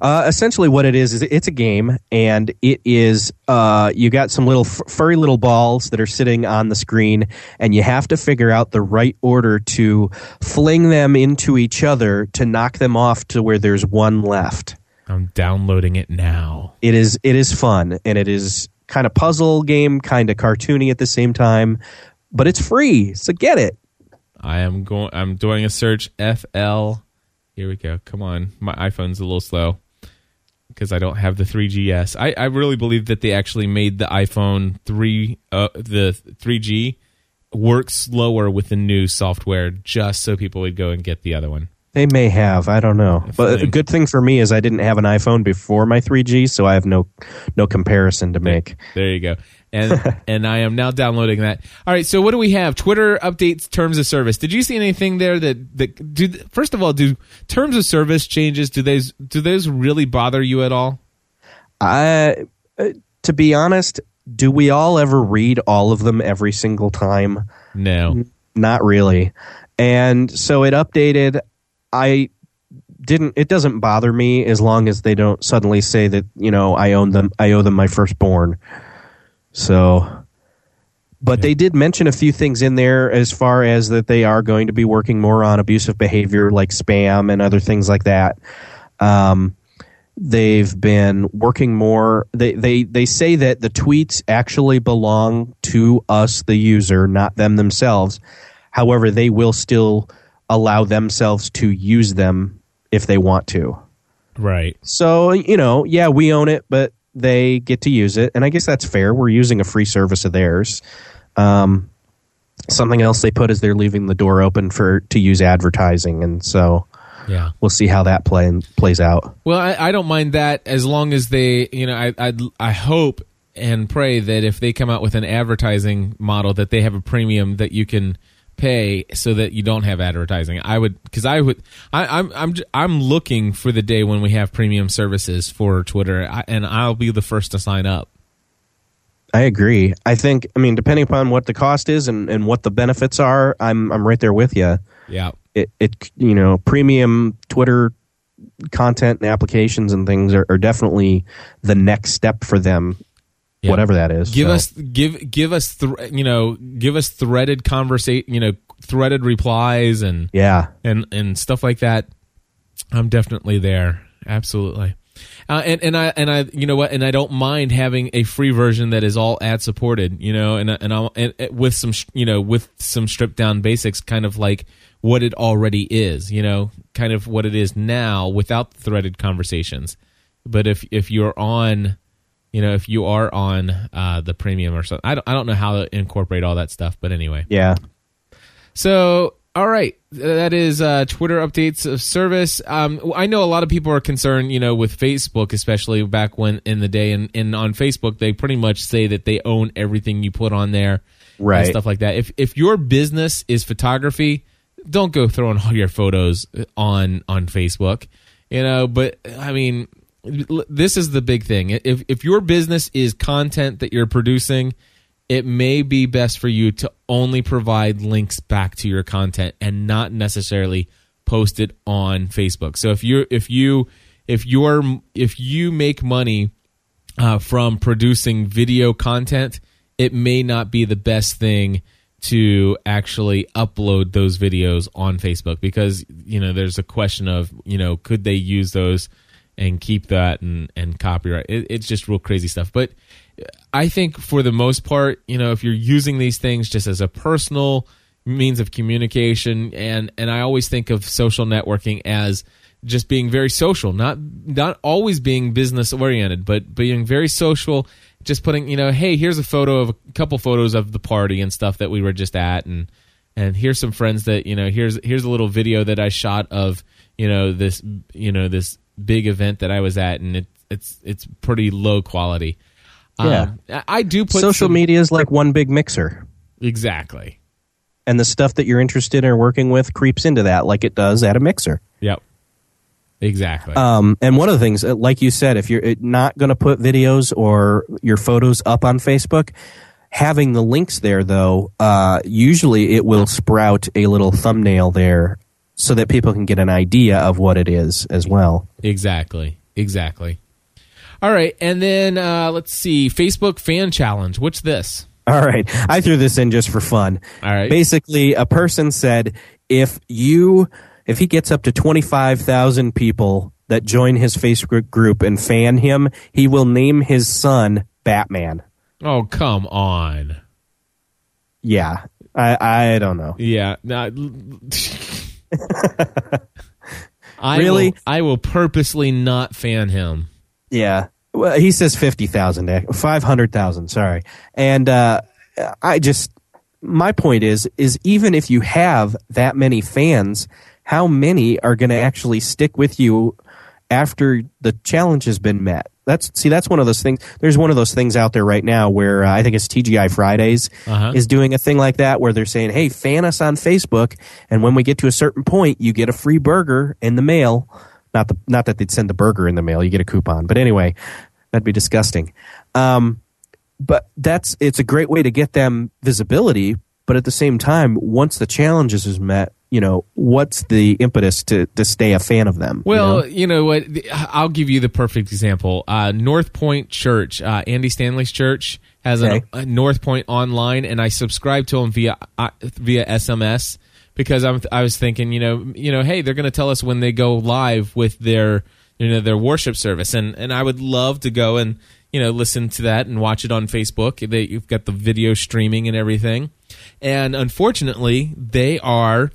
[0.00, 4.30] Uh, essentially, what it is is it's a game, and it is uh, you got
[4.30, 7.26] some little f- furry little balls that are sitting on the screen,
[7.58, 12.26] and you have to figure out the right order to fling them into each other
[12.32, 14.76] to knock them off to where there's one left.
[15.08, 16.74] I'm downloading it now.
[16.82, 20.90] It is it is fun, and it is kind of puzzle game, kind of cartoony
[20.90, 21.78] at the same time,
[22.32, 23.76] but it's free, so get it.
[24.40, 25.10] I am going.
[25.12, 26.10] I'm doing a search.
[26.18, 27.04] F L.
[27.60, 28.00] Here we go.
[28.06, 29.80] Come on, my iPhone's a little slow
[30.68, 32.16] because I don't have the 3GS.
[32.18, 36.96] I, I really believe that they actually made the iPhone three, uh, the 3G,
[37.52, 41.50] work slower with the new software, just so people would go and get the other
[41.50, 41.68] one.
[41.92, 43.26] They may have, I don't know.
[43.36, 46.48] But a good thing for me is I didn't have an iPhone before my 3G,
[46.48, 47.08] so I have no
[47.56, 48.76] no comparison to make.
[48.94, 49.36] There you go.
[49.72, 51.64] And and I am now downloading that.
[51.86, 52.06] All right.
[52.06, 52.74] So what do we have?
[52.74, 54.38] Twitter updates terms of service.
[54.38, 56.28] Did you see anything there that that do?
[56.50, 57.16] First of all, do
[57.48, 58.70] terms of service changes?
[58.70, 61.00] Do those do those really bother you at all?
[61.80, 62.44] I,
[62.78, 62.88] uh,
[63.22, 64.00] to be honest,
[64.32, 67.48] do we all ever read all of them every single time?
[67.74, 68.24] No.
[68.54, 69.32] Not really.
[69.78, 71.40] And so it updated.
[71.92, 72.30] I
[73.00, 73.34] didn't.
[73.36, 76.92] It doesn't bother me as long as they don't suddenly say that you know I
[76.92, 77.30] own them.
[77.38, 78.58] I owe them my firstborn.
[79.52, 80.24] So,
[81.22, 84.42] but they did mention a few things in there as far as that they are
[84.42, 88.38] going to be working more on abusive behavior like spam and other things like that.
[89.00, 89.56] Um,
[90.16, 92.26] they've been working more.
[92.32, 97.56] They, they they say that the tweets actually belong to us, the user, not them
[97.56, 98.20] themselves.
[98.70, 100.08] However, they will still
[100.48, 102.60] allow themselves to use them
[102.90, 103.78] if they want to.
[104.38, 104.76] Right.
[104.82, 108.32] So, you know, yeah, we own it, but they get to use it.
[108.34, 109.12] And I guess that's fair.
[109.14, 110.80] We're using a free service of theirs.
[111.36, 111.90] Um,
[112.68, 116.22] something else they put is they're leaving the door open for to use advertising.
[116.22, 116.86] And so
[117.28, 117.50] Yeah.
[117.60, 119.36] we'll see how that play, plays out.
[119.44, 122.72] Well, I, I don't mind that as long as they, you know, I, I I
[122.72, 123.20] hope
[123.56, 127.00] and pray that if they come out with an advertising model, that they have a
[127.00, 128.16] premium that you can
[128.60, 130.60] pay so that you don't have advertising.
[130.62, 134.30] I would because I would I, I'm I'm I'm looking for the day when we
[134.30, 138.08] have premium services for Twitter, I, and I'll be the first to sign up.
[139.32, 139.94] I agree.
[140.04, 143.20] I think, I mean, depending upon what the cost is and, and what the benefits
[143.20, 144.78] are, I'm I'm right there with you.
[145.08, 145.32] Yeah.
[145.54, 147.92] It, it you know, premium Twitter
[148.72, 151.24] content and applications and things are, are definitely
[151.62, 152.96] the next step for them,
[153.62, 153.70] Yeah.
[153.70, 154.30] whatever that is.
[154.30, 158.52] Give So, us give give us thr you know give us threaded conversation you know
[158.82, 162.08] threaded replies and yeah, and and stuff like that.
[162.92, 164.02] I'm definitely there.
[164.26, 164.94] Absolutely.
[165.50, 168.22] Uh, and and I and I you know what and I don't mind having a
[168.22, 171.74] free version that is all ad supported you know and and I'll and, and with
[171.74, 174.64] some you know with some stripped down basics kind of like
[175.02, 179.98] what it already is you know kind of what it is now without threaded conversations
[180.46, 181.98] but if if you're on
[182.52, 185.46] you know if you are on uh, the premium or something I don't I don't
[185.46, 187.74] know how to incorporate all that stuff but anyway yeah.
[188.74, 192.62] so, all right, that is uh, Twitter updates of service.
[192.66, 196.38] Um, I know a lot of people are concerned, you know, with Facebook, especially back
[196.38, 199.72] when in the day, and, and on Facebook they pretty much say that they own
[199.74, 201.02] everything you put on there,
[201.38, 201.60] Right.
[201.60, 202.14] and stuff like that.
[202.16, 204.44] If if your business is photography,
[204.88, 208.06] don't go throwing all your photos on on Facebook,
[208.50, 208.86] you know.
[208.86, 209.88] But I mean,
[210.22, 211.70] this is the big thing.
[211.70, 214.74] If if your business is content that you're producing
[215.30, 219.86] it may be best for you to only provide links back to your content and
[219.86, 220.88] not necessarily
[221.24, 222.76] post it on Facebook.
[222.76, 223.86] So if you if you
[224.26, 224.82] if you're
[225.14, 226.50] if you make money
[227.16, 229.60] uh, from producing video content,
[229.98, 231.82] it may not be the best thing
[232.22, 237.78] to actually upload those videos on Facebook because you know there's a question of you
[237.78, 239.08] know could they use those
[239.60, 241.46] and keep that and and copyright.
[241.48, 242.90] It, it's just real crazy stuff, but.
[243.72, 247.00] I think for the most part, you know, if you're using these things just as
[247.00, 247.86] a personal
[248.26, 252.44] means of communication, and and I always think of social networking as
[252.84, 257.86] just being very social, not not always being business oriented, but being very social.
[258.22, 261.40] Just putting, you know, hey, here's a photo of a couple photos of the party
[261.40, 262.90] and stuff that we were just at, and
[263.36, 266.46] and here's some friends that you know, here's here's a little video that I shot
[266.50, 266.84] of
[267.16, 270.98] you know this you know this big event that I was at, and it, it's
[271.02, 272.58] it's pretty low quality.
[273.18, 273.52] Yeah.
[273.68, 276.26] Um, I- do put Social some- media is like one big mixer.
[276.60, 277.38] exactly.
[278.06, 280.94] And the stuff that you're interested in or working with creeps into that like it
[280.94, 281.80] does at a mixer.
[282.00, 282.22] Yep.
[283.20, 283.74] Exactly.
[283.74, 286.48] Um, and one of the things, uh, like you said, if you're uh, not going
[286.48, 289.50] to put videos or your photos up on Facebook,
[290.08, 295.38] having the links there, though, uh, usually it will sprout a little thumbnail there
[295.80, 298.68] so that people can get an idea of what it is as well.
[298.82, 299.58] exactly.
[299.76, 300.38] Exactly.
[301.22, 304.38] All right, and then uh, let's see, Facebook fan challenge.
[304.38, 305.06] What's this?
[305.26, 305.68] All right.
[305.88, 307.20] I threw this in just for fun.
[307.42, 307.70] All right.
[307.70, 309.34] Basically, a person said
[309.68, 310.68] if you
[311.06, 316.08] if he gets up to 25,000 people that join his Facebook group and fan him,
[316.32, 318.62] he will name his son Batman.
[319.04, 320.36] Oh, come on.
[321.62, 322.06] Yeah.
[322.34, 323.36] I I don't know.
[323.38, 323.76] Yeah.
[323.84, 324.10] no,
[327.38, 327.90] I Really?
[327.90, 330.28] Will, I will purposely not fan him.
[330.70, 331.08] Yeah.
[331.32, 334.22] Well, he says 50,000, eh, 500,000, sorry.
[334.54, 335.20] And uh,
[335.80, 336.32] I just,
[336.82, 340.48] my point is, is even if you have that many fans,
[340.82, 343.36] how many are going to actually stick with you
[343.90, 345.88] after the challenge has been met?
[346.10, 347.20] That's see, that's one of those things.
[347.40, 350.10] There's one of those things out there right now where uh, I think it's TGI
[350.12, 351.12] Fridays Uh-huh.
[351.14, 354.16] is doing a thing like that where they're saying, "Hey, fan us on Facebook,
[354.50, 357.22] and when we get to a certain point, you get a free burger in the
[357.22, 357.68] mail."
[358.12, 360.46] Not the not that they'd send the burger in the mail; you get a coupon.
[360.46, 360.94] But anyway,
[361.52, 362.32] that'd be disgusting.
[362.74, 363.20] Um,
[363.78, 366.76] but that's it's a great way to get them visibility.
[367.06, 371.42] But at the same time, once the challenges is met, you know, what's the impetus
[371.44, 372.78] to to stay a fan of them?
[372.78, 373.24] you Well, know?
[373.24, 373.84] you know what?
[374.12, 375.84] I'll give you the perfect example.
[375.86, 379.42] Uh, North Point Church, uh, Andy Stanley's church, has Okay.
[379.52, 383.78] a, a North Point online, and I subscribe to them via uh, via SMS
[384.16, 386.82] because I'm I was thinking, you know, you know, hey, they're going to tell us
[386.82, 388.64] when they go live with their
[388.98, 391.78] you know their worship service, and and I would love to go and
[392.12, 394.28] you know listen to that and watch it on Facebook.
[394.28, 396.50] They, you've got the video streaming and everything,
[397.00, 399.30] and unfortunately, they are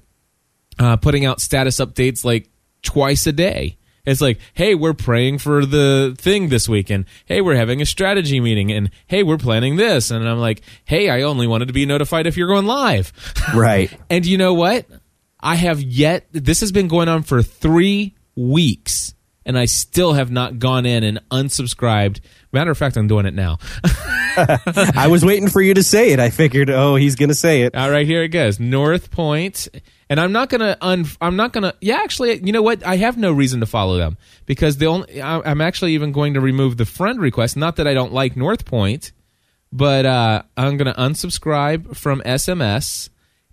[0.80, 2.50] uh, putting out status updates like
[2.82, 3.78] twice a day.
[4.06, 7.06] It's like, hey, we're praying for the thing this weekend.
[7.26, 10.12] Hey, we're having a strategy meeting, and hey, we're planning this.
[10.12, 13.12] And I'm like, hey, I only wanted to be notified if you're going live.
[13.56, 13.92] right.
[14.10, 14.86] and you know what?
[15.40, 16.28] I have yet.
[16.32, 21.04] This has been going on for three weeks, and I still have not gone in
[21.04, 22.20] and unsubscribed.
[22.52, 23.58] Matter of fact, I'm doing it now.
[24.38, 26.20] I was waiting for you to say it.
[26.20, 27.76] I figured, oh, he's going to say it.
[27.76, 28.60] All right, here it goes.
[28.60, 29.68] North Point,
[30.10, 31.06] and I'm not gonna un.
[31.20, 31.74] I'm not gonna.
[31.82, 32.86] Yeah, actually, you know what?
[32.86, 35.22] I have no reason to follow them because the only.
[35.22, 37.58] I'm actually even going to remove the friend request.
[37.58, 39.12] Not that I don't like North Point,
[39.72, 43.10] but uh, I'm to unsubscribe from SMS,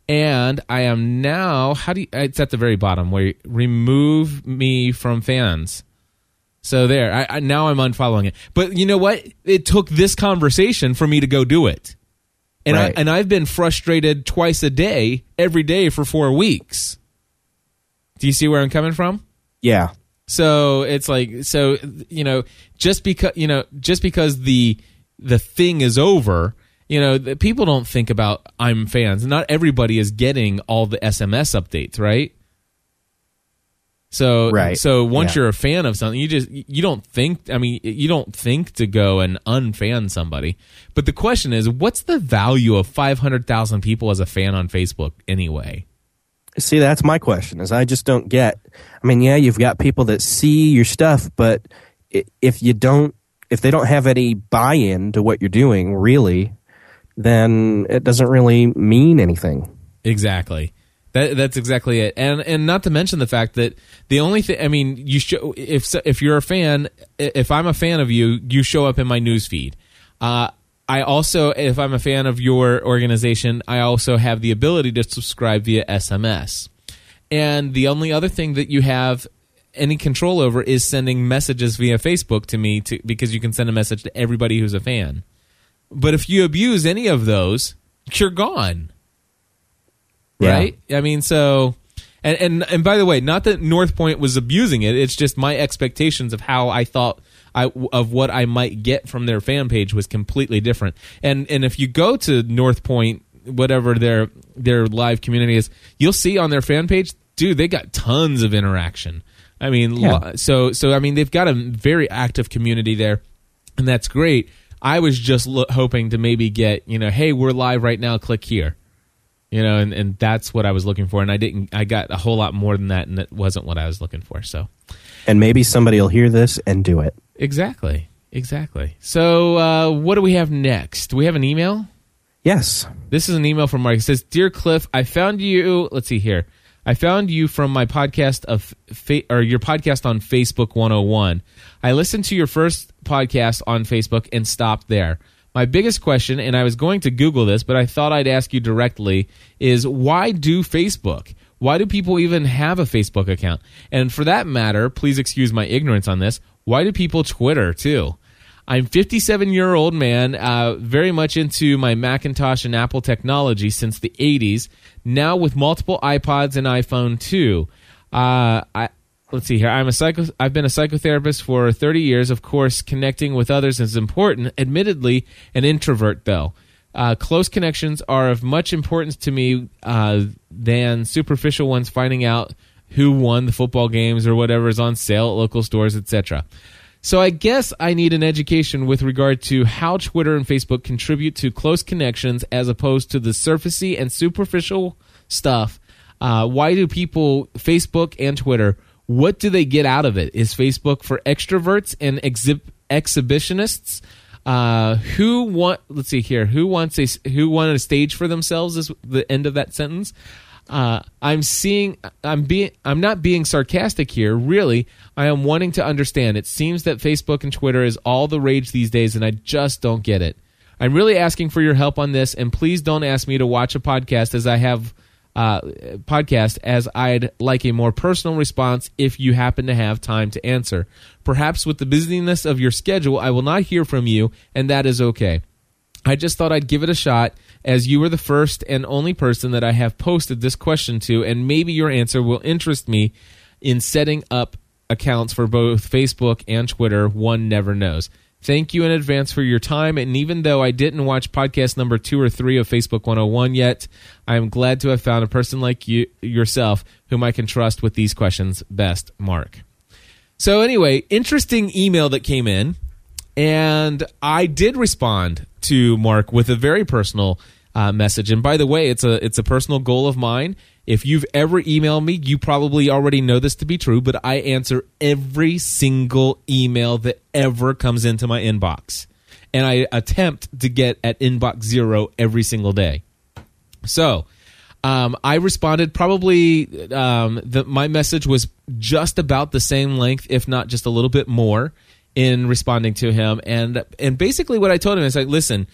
[0.08, 1.74] and I am now.
[1.74, 2.08] How do you?
[2.12, 5.84] It's at the very bottom where remove me from fans.
[6.64, 8.34] So there, I, I now I'm unfollowing it.
[8.54, 9.26] But you know what?
[9.44, 11.96] It took this conversation for me to go do it,
[12.64, 12.96] and Right.
[12.96, 16.98] I, and I've been frustrated twice a day, every day for four weeks.
[18.18, 19.26] Do you see where I'm coming from?
[19.60, 19.90] Yeah.
[20.28, 21.76] So it's like so
[22.08, 22.44] you know
[22.78, 24.78] just because you know just because the
[25.18, 26.54] the thing is over,
[26.88, 29.26] you know the, people don't think about I'm fans.
[29.26, 32.32] Not everybody is getting all the SMS updates, right?
[34.12, 34.76] So Right.
[34.78, 35.40] so once Yeah.
[35.40, 37.48] you're a fan of something, you just you don't think.
[37.50, 40.56] I mean, you don't think to go and unfan somebody.
[40.94, 44.54] But the question is, what's the value of five hundred thousand people as a fan
[44.54, 45.86] on Facebook anyway?
[46.58, 47.60] See, that's my question.
[47.60, 48.60] Is I just don't get.
[49.02, 51.62] I mean, yeah, you've got people that see your stuff, but
[52.42, 53.14] if you don't,
[53.48, 56.52] if they don't have any buy-in to what you're doing, really,
[57.16, 59.70] then it doesn't really mean anything.
[60.04, 60.74] Exactly.
[61.12, 62.14] That that's exactly it.
[62.16, 63.76] And and not to mention the fact that
[64.08, 66.88] the only thing I mean, you show if if you're a fan,
[67.18, 69.76] if I'm a fan of you, you show up in my news feed.
[70.20, 70.50] Uh,
[70.88, 75.04] I also, if I'm a fan of your organization, I also have the ability to
[75.04, 76.68] subscribe via SMS.
[77.30, 79.26] And the only other thing that you have
[79.74, 83.68] any control over is sending messages via Facebook to me to, because you can send
[83.68, 85.24] a message to everybody who's a fan.
[85.90, 87.74] But if you abuse any of those,
[88.12, 88.91] you're gone
[90.42, 90.52] Yeah.
[90.52, 90.78] right?
[90.90, 91.74] I mean, so
[92.24, 94.94] and and and by the way, not that North Point was abusing it.
[94.96, 97.20] It's just my expectations of how I thought
[97.54, 100.96] I of what I might get from their fan page was completely different.
[101.22, 105.68] And and if you go to North Point, whatever their their live community is,
[105.98, 109.22] you'll see on their fan page, dude, they got tons of interaction.
[109.60, 110.32] I mean, Yeah.
[110.36, 113.22] so so I mean, they've got a very active community there,
[113.76, 114.48] and that's great.
[114.80, 118.18] I was just lo- hoping to maybe get you know, hey, we're live right now.
[118.18, 118.76] Click here
[119.52, 121.22] you know and, and that's what i was looking for.
[121.22, 123.78] And i didn't i got a whole lot more than that and that wasn't what
[123.78, 124.42] i was looking for.
[124.42, 124.66] So
[125.28, 127.14] And maybe somebody will hear this and do it.
[127.36, 128.08] exactly.
[128.34, 128.96] Exactly.
[128.98, 131.08] So uh, what do we have next?
[131.10, 131.86] Do we have an email?
[132.42, 132.86] Yes.
[133.10, 133.98] this is an email from mark.
[133.98, 136.46] It says dear cliff i found you let's see here
[136.84, 141.40] i found you from my podcast of fa- or your podcast on facebook 101
[141.84, 145.20] i listened to your first podcast on facebook and stopped there
[145.54, 148.52] my biggest question, and I was going to Google this, but I thought I'd ask
[148.52, 149.28] you directly,
[149.60, 151.34] is why do Facebook?
[151.58, 153.60] Why do people even have a Facebook account?
[153.90, 158.16] And for that matter, please excuse my ignorance on this, why do people Twitter too?
[158.66, 163.98] I'm 57 year old man, uh, very much into my Macintosh and Apple technology since
[163.98, 164.68] the 80s.
[165.04, 167.68] Now with multiple iPods and iPhone too.
[168.12, 168.88] Uh, I
[169.32, 169.68] let's see here.
[169.68, 170.26] I'm a psycho.
[170.38, 172.30] I've been a psychotherapist for 30 years.
[172.30, 174.52] Of course, connecting with others is important.
[174.58, 176.52] Admittedly, an introvert though.
[176.94, 181.88] Uh, close connections are of much importance to me uh, than superficial ones.
[181.88, 182.54] Finding out
[182.90, 186.44] who won the football games or whatever is on sale at local stores, etc.
[187.00, 191.34] So I guess I need an education with regard to how Twitter and Facebook contribute
[191.36, 195.80] to close connections as opposed to the surfacey and superficial stuff.
[196.20, 198.76] Uh, why do people Facebook and Twitter?
[199.12, 200.34] What do they get out of it?
[200.34, 204.00] Is Facebook for extroverts and exhib- exhibitionists?
[204.46, 205.80] Uh, who want?
[205.88, 206.46] Let's see here.
[206.46, 208.76] Who wants a who want a stage for themselves?
[208.78, 210.14] Is the end of that sentence.
[210.68, 211.98] Uh, I'm seeing.
[212.24, 212.70] I'm being.
[212.86, 214.34] I'm not being sarcastic here.
[214.34, 216.38] Really, I am wanting to understand.
[216.38, 219.82] It seems that Facebook and Twitter is all the rage these days, and I just
[219.82, 220.38] don't get it.
[220.80, 223.74] I'm really asking for your help on this, and please don't ask me to watch
[223.74, 224.94] a podcast as I have
[225.34, 230.30] uh, podcast as I'd like a more personal response if you happen to have time
[230.30, 230.86] to answer.
[231.24, 234.86] Perhaps with the busyness of your schedule, I will not hear from you, and that
[234.86, 235.42] is okay.
[236.04, 239.14] I just thought I'd give it a shot as you were the first and only
[239.14, 243.12] person that I have posted this question to, and maybe your answer will interest me
[243.60, 244.56] in setting up
[244.90, 247.08] accounts for both Facebook and Twitter.
[247.08, 248.10] One never knows.
[248.42, 249.96] Thank you in advance for your time.
[249.98, 253.86] And even though I didn't watch podcast number two or three of Facebook 101 yet,
[254.26, 257.82] I am glad to have found a person like you yourself whom I can trust
[257.82, 258.64] with these questions.
[258.68, 259.60] Best, Mark.
[260.38, 262.74] So, anyway, interesting email that came in.
[263.36, 267.38] And I did respond to Mark with a very personal
[267.74, 268.30] uh, message.
[268.30, 270.56] And by the way, it's a it's a personal goal of mine.
[270.86, 274.36] If you've ever emailed me, you probably already know this to be true, but I
[274.36, 279.06] answer every single email that ever comes into my inbox.
[279.54, 283.02] And I attempt to get at inbox zero every single day.
[283.84, 284.26] So,
[284.84, 290.48] um, I responded probably um, the, my message was just about the same length, if
[290.48, 291.72] not just a little bit more,
[292.14, 293.40] in responding to him.
[293.44, 295.68] And and basically, what I told him is like, listen,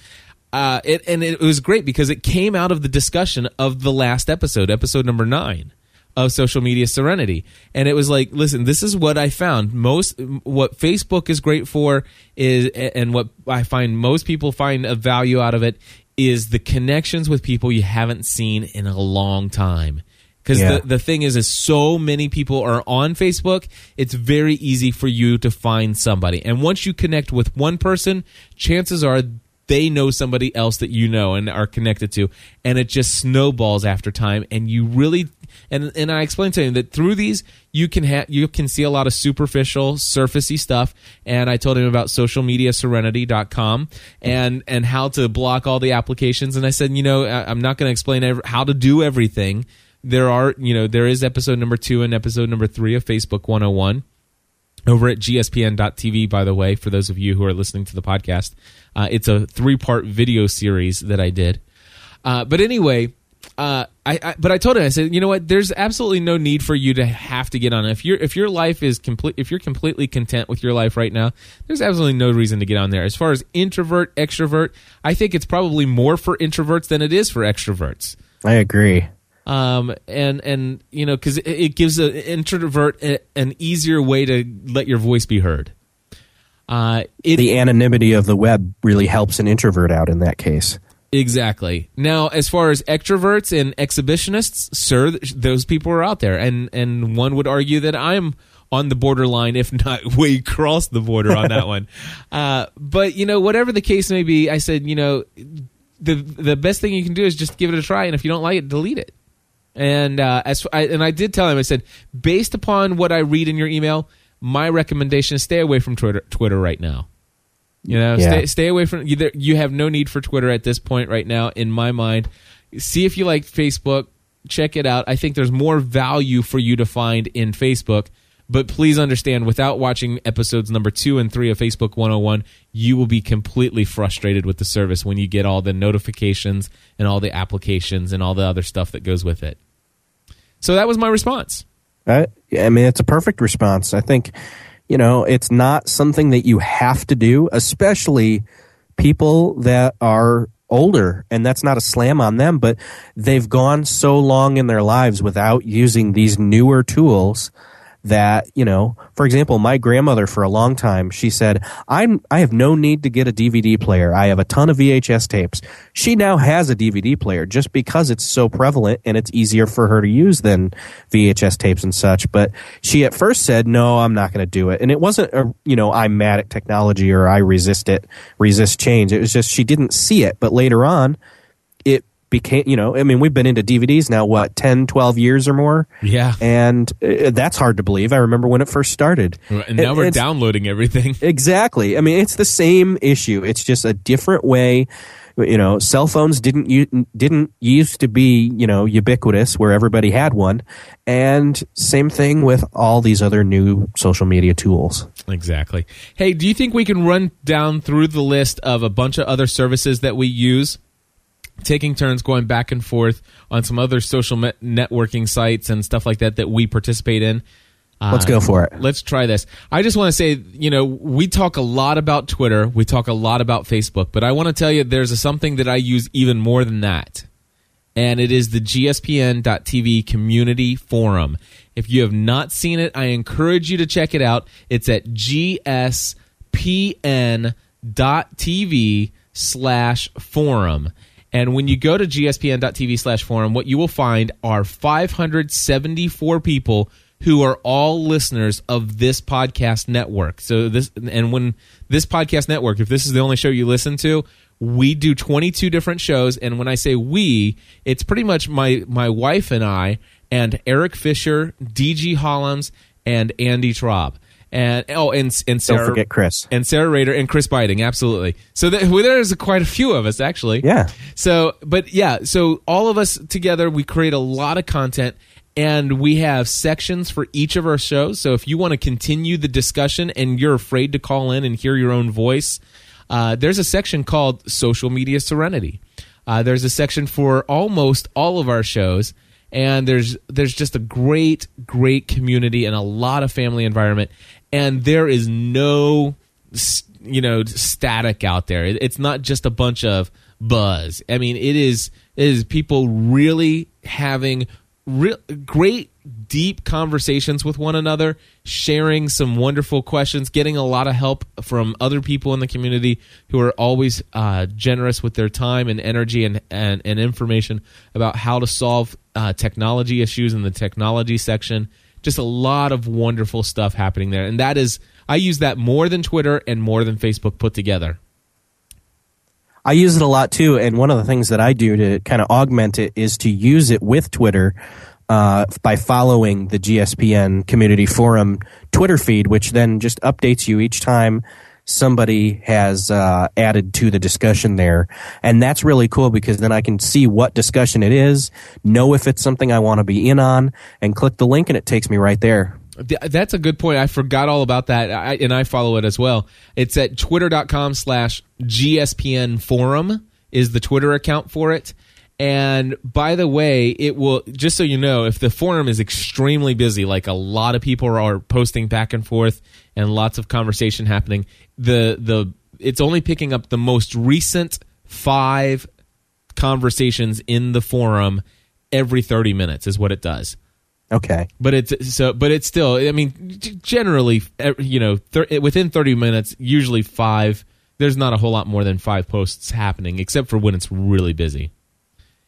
[0.52, 3.92] uh, it, and it was great because it came out of the discussion of the
[3.92, 5.72] last episode, episode number nine
[6.16, 7.44] of social media serenity.
[7.74, 9.72] And it was like listen this is what i found.
[9.72, 12.02] Most what facebook is great for
[12.34, 15.78] is and what i find most people find a value out of it
[16.16, 20.02] is the connections with people you haven't seen in a long time.
[20.42, 20.78] Because Yeah.
[20.78, 25.06] the, the thing is is so many people are on facebook it's very easy for
[25.06, 26.44] you to find somebody.
[26.44, 28.24] And once you connect with one person
[28.56, 29.22] chances are
[29.68, 32.28] they know somebody else that you know and are connected to
[32.64, 35.28] and it just snowballs after time and you really
[35.70, 37.42] and and I explained to him that through these
[37.72, 40.94] you can ha- you can see a lot of superficial surfacey stuff
[41.24, 43.88] and I told him about socialmediaserenity.com
[44.22, 47.60] and and how to block all the applications and I said you know I- I'm
[47.60, 49.66] not going to explain ev- how to do everything.
[50.04, 53.48] There are you know there is episode number 2 and episode number 3 of Facebook
[53.48, 54.04] 101
[54.86, 58.02] over at gspn.tv by the way for those of you who are listening to the
[58.02, 58.54] podcast.
[58.94, 61.60] Uh, it's a three part video series that i did.
[62.24, 63.12] Uh, but anyway
[63.56, 65.48] uh, I, I but I told him I said you know what?
[65.48, 68.48] There's absolutely no need for you to have to get on if your if your
[68.48, 71.32] life is complete if you're completely content with your life right now
[71.66, 73.04] there's absolutely no reason to get on there.
[73.04, 74.70] As far as introvert extrovert
[75.02, 78.16] I think it's probably more for introverts than it is for extroverts.
[78.44, 79.08] I agree.
[79.48, 84.24] Um, and and you know because it, it gives an introvert a, an easier way
[84.24, 85.72] to let your voice be heard.
[86.68, 90.78] Uh, it The anonymity of the web really helps an introvert out in that case.
[91.10, 91.88] exactly.
[91.96, 96.68] Now, as far as extroverts and exhibitionists, sir, th- those people are out there, and
[96.74, 98.34] and one would argue that I'm
[98.70, 101.88] on the borderline, if not way across the border on that one.
[102.30, 105.24] Uh, but you know, whatever the case may be, I said, you know,
[105.98, 108.22] the the best thing you can do is just give it a try, and if
[108.22, 109.14] you don't like it, delete it.
[109.78, 111.84] And uh, as I, and I did tell him, I said,
[112.18, 114.08] based upon what I read in your email,
[114.40, 116.24] my recommendation is stay away from Twitter.
[116.30, 117.06] Twitter right now.
[117.84, 118.30] You know, Yeah.
[118.30, 119.06] stay stay away from.
[119.06, 122.28] You, you have no need for Twitter at this point right now, in my mind.
[122.76, 124.08] See if you like Facebook.
[124.48, 125.04] Check it out.
[125.06, 128.08] I think there's more value for you to find in Facebook.
[128.50, 133.06] But please understand, without watching episodes number two and three of Facebook 101, you will
[133.06, 137.30] be completely frustrated with the service when you get all the notifications and all the
[137.34, 139.58] applications and all the other stuff that goes with it.
[140.60, 141.64] So that was my response.
[142.06, 142.26] Uh,
[142.58, 143.92] I mean, it's a perfect response.
[143.92, 144.32] I think,
[144.88, 148.44] you know, it's not something that you have to do, especially
[148.96, 151.24] people that are older.
[151.30, 152.78] And that's not a slam on them, but
[153.16, 157.50] they've gone so long in their lives without using these newer tools
[158.04, 162.38] that you know for example my grandmother for a long time she said i'm i
[162.38, 164.14] have no need to get a dvd player.
[164.14, 165.60] I have a ton of vhs tapes.
[165.92, 169.88] She now has a dvd player just because it's so prevalent and it's easier for
[169.88, 170.70] her to use than
[171.10, 174.70] vhs tapes and such but she at first said no i'm not going to do
[174.70, 174.80] it.
[174.80, 178.06] And it wasn't a, you know i'm mad at technology or i resist it
[178.38, 179.12] resist change.
[179.12, 181.16] It was just she didn't see it but later on
[182.30, 185.54] became you know i mean we've been into dvds now what 10 12 years or
[185.54, 186.34] more Yeah.
[186.40, 188.12] and uh, that's hard to believe.
[188.12, 189.38] I remember when it first started.
[189.48, 191.16] And now It- we're downloading everything.
[191.22, 191.96] Exactly.
[191.96, 193.44] I mean, it's the same issue.
[193.44, 194.86] It's just a different way.
[195.36, 200.10] You know, cell phones didn't u- didn't used to be you know ubiquitous where everybody
[200.10, 200.62] had one,
[201.06, 205.06] and same thing with all these other new social media tools.
[205.28, 205.86] Exactly.
[206.16, 209.26] Hey, do you think we can run down through the list of a bunch of
[209.28, 210.78] other services that we use?
[211.64, 216.18] Taking turns going back and forth on some other social networking sites and stuff like
[216.18, 217.42] that that we participate in.
[218.00, 218.80] Uh, Let's go for it.
[218.80, 219.44] Let's try this.
[219.72, 223.08] I just want to say, you know, we talk a lot about Twitter, we talk
[223.08, 225.76] a lot about Facebook, but I want to tell you there's a, something that I
[225.76, 227.24] use even more than that.
[227.96, 231.36] And it is the gspn.tv community forum.
[231.74, 234.46] If you have not seen it, I encourage you to check it out.
[234.70, 236.14] It's at gspn.tv
[239.32, 240.92] slash forum.
[241.32, 246.90] And when you go to gspn.tv slash forum, what you will find are 574 people
[247.22, 250.40] who are all listeners of this podcast network.
[250.40, 251.54] So this, and when
[251.88, 254.24] this podcast network, if this is the only show you listen to,
[254.60, 256.36] we do 22 different shows.
[256.36, 259.98] And when I say we, it's pretty much my, my wife and I,
[260.30, 262.70] and Erik Fisher, DG Hollums,
[263.04, 264.14] and Andy Traub.
[264.50, 266.46] And oh, and and Sarah, Don't forget Chris.
[266.50, 268.34] and Sarah Rader and Chris Biting, absolutely.
[268.54, 270.60] So th- well, there's quite a few of us actually.
[270.64, 270.88] Yeah.
[271.14, 275.16] So, but yeah, so all of us together, we create a lot of content,
[275.54, 278.20] and we have sections for each of our shows.
[278.22, 281.54] So if you want to continue the discussion and you're afraid to call in and
[281.54, 282.58] hear your own voice,
[283.10, 285.80] uh, there's a section called Social Media Serenity.
[286.26, 289.12] Uh, there's a section for almost all of our shows,
[289.50, 294.10] and there's there's just a great great community and a lot of family environment,
[294.52, 296.14] and there is no
[297.00, 298.64] you know static out there.
[298.64, 301.02] It's not just a bunch of buzz.
[301.08, 304.46] I mean, it is it is people really having
[304.86, 305.92] real great
[306.26, 311.76] deep conversations with one another, sharing some wonderful questions, getting a lot of help from
[311.80, 316.24] other people in the community who are always uh, generous with their time and energy
[316.24, 317.60] and, and, and information
[317.94, 321.68] about how to solve uh, technology issues in the technology section.
[322.02, 324.24] Just a lot of wonderful stuff happening there.
[324.24, 324.78] And that is,
[325.08, 327.98] I use that more than Twitter and more than Facebook put together.
[329.64, 332.00] I use it a lot too, and one of the things that I do to
[332.00, 334.54] kind of augment it is to use it with Twitter
[335.08, 338.38] uh, by following the GSPN Community Forum
[338.72, 341.22] Twitter feed, which then just updates you each time
[341.68, 344.88] somebody has uh, added to the discussion there.
[345.22, 348.30] And that's really cool because then I can see what discussion it is,
[348.64, 351.56] know if it's something I want to be in on, and click the link, and
[351.56, 352.58] it takes me right there.
[352.76, 353.78] That's a good point.
[353.78, 356.28] I forgot all about that, I, and I follow it as well.
[356.56, 361.74] It's at twitter.com slash GSPN forum is the Twitter account for it.
[362.18, 366.54] And by the way, it will, just so you know, if the forum is extremely
[366.54, 369.40] busy, like a lot of people are posting back and forth
[369.76, 375.68] and lots of conversation happening, the, the, it's only picking up the most recent five
[376.34, 378.20] conversations in the forum
[378.72, 380.36] every 30 minutes is what it does.
[380.90, 381.28] Okay.
[381.38, 382.76] But it's so, but it's still.
[382.76, 383.12] I mean,
[383.62, 384.22] generally,
[384.58, 387.44] you know, thir- eh, within thirty minutes, usually five.
[387.76, 391.12] There's not a whole lot more than five posts happening, except for when it's really
[391.12, 391.52] busy.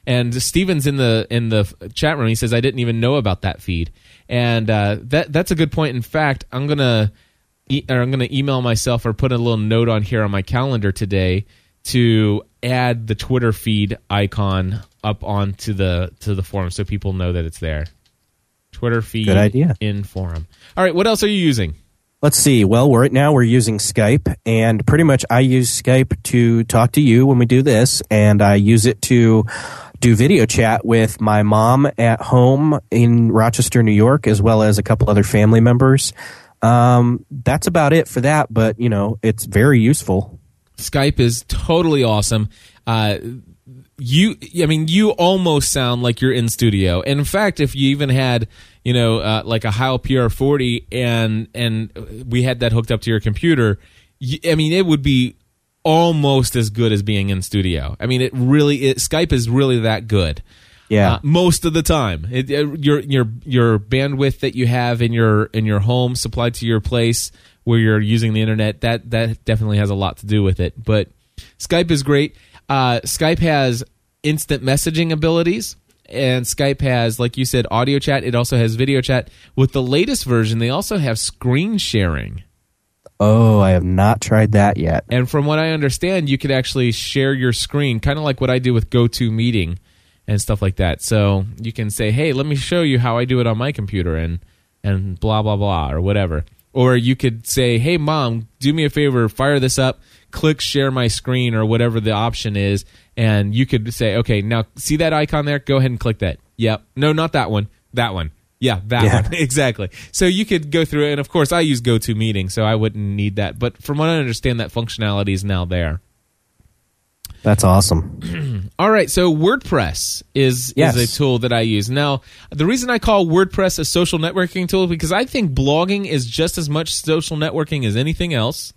[0.07, 2.28] And Steven's in the in the chat room.
[2.28, 3.90] He says, "I didn't even know about that feed,"
[4.28, 5.94] and uh, that that's a good point.
[5.94, 7.12] In fact, I'm gonna
[7.68, 10.42] e- or I'm gonna email myself or put a little note on here on my
[10.42, 11.44] calendar today
[11.84, 17.32] to add the Twitter feed icon up onto the to the forum so people know
[17.32, 17.86] that it's there.
[18.72, 19.74] Twitter feed Good idea.
[19.80, 20.46] in forum.
[20.76, 21.74] All right, what else are you using?
[22.22, 22.64] Let's see.
[22.66, 27.01] Well, right now we're using Skype, and pretty much I use Skype to talk to
[27.01, 29.44] you when we do this, and I use it to
[30.01, 34.78] do video chat with my mom at home in Rochester, New York, as well as
[34.78, 36.12] a couple other family members.
[36.62, 40.40] Um, that's about it for that, but you know, it's very useful.
[40.76, 42.48] Skype is totally awesome.
[42.86, 43.18] Uh,
[44.01, 47.90] you i mean you almost sound like you're in studio and in fact if you
[47.90, 48.48] even had
[48.82, 53.11] you know uh, like a heil pr40 and and we had that hooked up to
[53.11, 53.78] your computer
[54.48, 55.36] i mean it would be
[55.82, 59.80] almost as good as being in studio i mean it really it, skype is really
[59.80, 60.42] that good
[60.88, 61.14] Yeah.
[61.14, 65.12] uh, most of the time it, uh, your your your bandwidth that you have in
[65.12, 67.32] your in your home supplied to your place
[67.64, 70.74] where you're using the internet that that definitely has a lot to do with it
[70.82, 71.08] but
[71.58, 72.36] skype is great
[72.68, 73.82] uh, Skype has
[74.22, 75.74] instant messaging abilities,
[76.08, 78.22] and Skype has, like you said, audio chat.
[78.22, 79.28] It also has video chat.
[79.56, 82.44] With the latest version, they also have screen sharing.
[83.20, 85.04] Oh, I have not tried that yet.
[85.10, 88.50] And from what I understand, you could actually share your screen, kind of like what
[88.50, 89.76] I do with GoToMeeting
[90.26, 91.02] and stuff like that.
[91.02, 93.72] So you can say, "Hey, let me show you how I do it on my
[93.72, 94.40] computer," and
[94.82, 96.44] and blah blah blah or whatever.
[96.72, 100.00] Or you could say, "Hey, mom, do me a favor, fire this up."
[100.30, 102.84] click share my screen or whatever the option is
[103.16, 106.38] and you could say okay now see that icon there go ahead and click that
[106.56, 108.30] yep no not that one that one
[108.61, 109.22] yeah that Yeah.
[109.22, 112.62] one exactly so you could go through it and of course i use GoToMeeting so
[112.62, 116.00] i wouldn't need that but from what i understand that functionality is now there
[117.42, 118.68] That's awesome.
[118.78, 120.94] all right, so WordPress is Yes.
[120.94, 121.88] is a tool that I use.
[121.88, 126.04] Now, the reason I call WordPress a social networking tool is because I think blogging
[126.06, 128.74] is just as much social networking as anything else.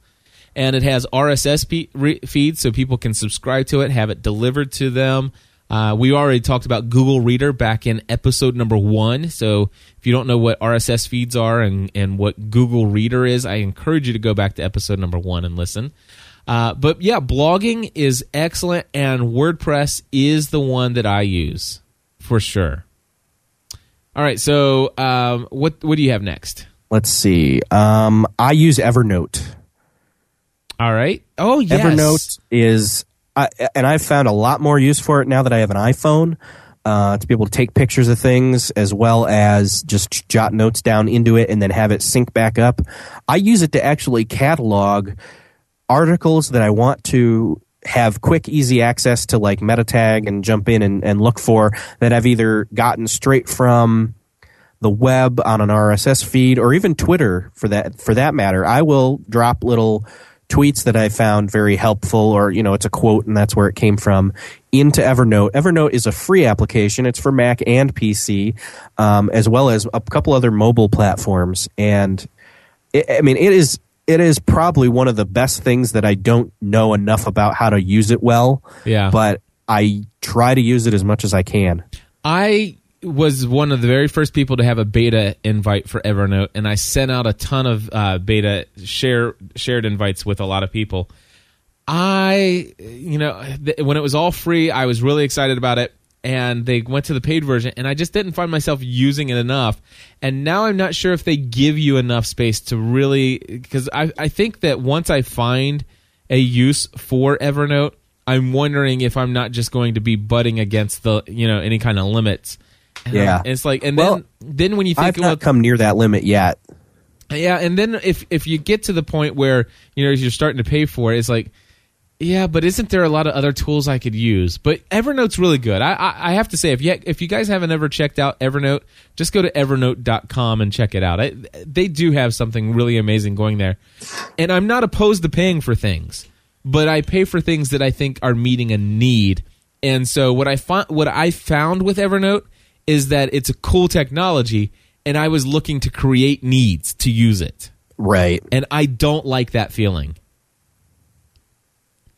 [0.56, 4.22] And it has RSS fe- re- feeds so people can subscribe to it, have it
[4.22, 5.34] delivered to them.
[5.70, 9.30] Uh, we already talked about Google Reader back in episode number one.
[9.30, 13.46] So if you don't know what RSS feeds are and, and what Google Reader is,
[13.46, 15.92] I encourage you to go back to episode number one and listen.
[16.48, 21.82] Uh, but yeah, blogging is excellent, and WordPress is the one that I use
[22.20, 22.86] for sure.
[24.16, 26.68] All right, so um, what what do you have next?
[26.92, 27.62] Let's see.
[27.72, 29.44] Um, I use Evernote.
[30.80, 31.24] All right.
[31.38, 31.82] Oh yes.
[31.82, 33.06] Evernote is,
[33.36, 35.78] I and I've found a lot more use for it now that I have an
[35.78, 36.38] iPhone
[36.86, 40.82] uh, to be able to take pictures of things as well as just jot notes
[40.82, 42.82] down into it and then have it sync back up.
[43.28, 45.12] I use it to actually catalog
[45.88, 50.70] articles that I want to have quick, easy access to like meta tag and jump
[50.70, 54.16] in and, and look for that I've either gotten straight from
[54.82, 58.66] the web on an RSS feed or even Twitter for that for that matter.
[58.66, 60.06] I will drop little
[60.54, 63.68] tweets that I found very helpful or you know it's a quote and that's where
[63.68, 64.34] it came from
[64.72, 65.52] into Evernote.
[65.52, 67.06] Evernote is a free application.
[67.08, 68.56] It's for Mac and PC
[69.00, 72.28] um, as well as a couple other mobile platforms and
[72.94, 76.14] it, I mean it is it is probably one of the best things that I
[76.14, 78.62] don't know enough about how to use it well.
[78.86, 79.10] Yeah.
[79.10, 81.84] But I try to use it as much as I can.
[82.24, 86.50] I was one of the very first people to have a beta invite for Evernote,
[86.56, 90.64] and I sent out a ton of uh, beta share shared invites with a lot
[90.64, 91.10] of people.
[91.88, 95.94] I, you know, th- when it was all free, I was really excited about it,
[96.24, 99.38] and they went to the paid version, and I just didn't find myself using it
[99.38, 99.82] enough.
[100.22, 104.12] And now I'm not sure if they give you enough space to really, because I,
[104.18, 105.84] I think that once I find
[106.30, 107.96] a use for Evernote,
[108.26, 111.78] I'm wondering if I'm not just going to be butting against the, you know, any
[111.80, 112.58] kind of limits.
[113.06, 113.42] And Yeah.
[113.46, 116.24] It's like, and Well, then then when you think I've not come near that limit
[116.24, 116.60] yet.
[117.32, 120.64] yeah, and then if if you get to the point where you know you're starting
[120.64, 121.52] to pay for it, it's like,
[122.20, 124.58] yeah, but isn't there a lot of other tools I could use?
[124.58, 125.82] But Evernote's really good.
[125.82, 128.40] I I, I have to say, if you if you guys haven't ever checked out
[128.40, 128.82] Evernote,
[129.16, 131.20] just go to evernote.com and check it out.
[131.20, 131.34] I,
[131.66, 133.78] they do have something really amazing going there,
[134.38, 136.28] and I'm not opposed to paying for things,
[136.64, 139.44] but I pay for things that I think are meeting a need.
[139.82, 142.44] And so what I found what I found with Evernote
[142.88, 144.72] is that it's a cool technology,
[145.06, 148.44] and I was looking to create needs to use it, Right.
[148.52, 150.16] and I don't like that feeling.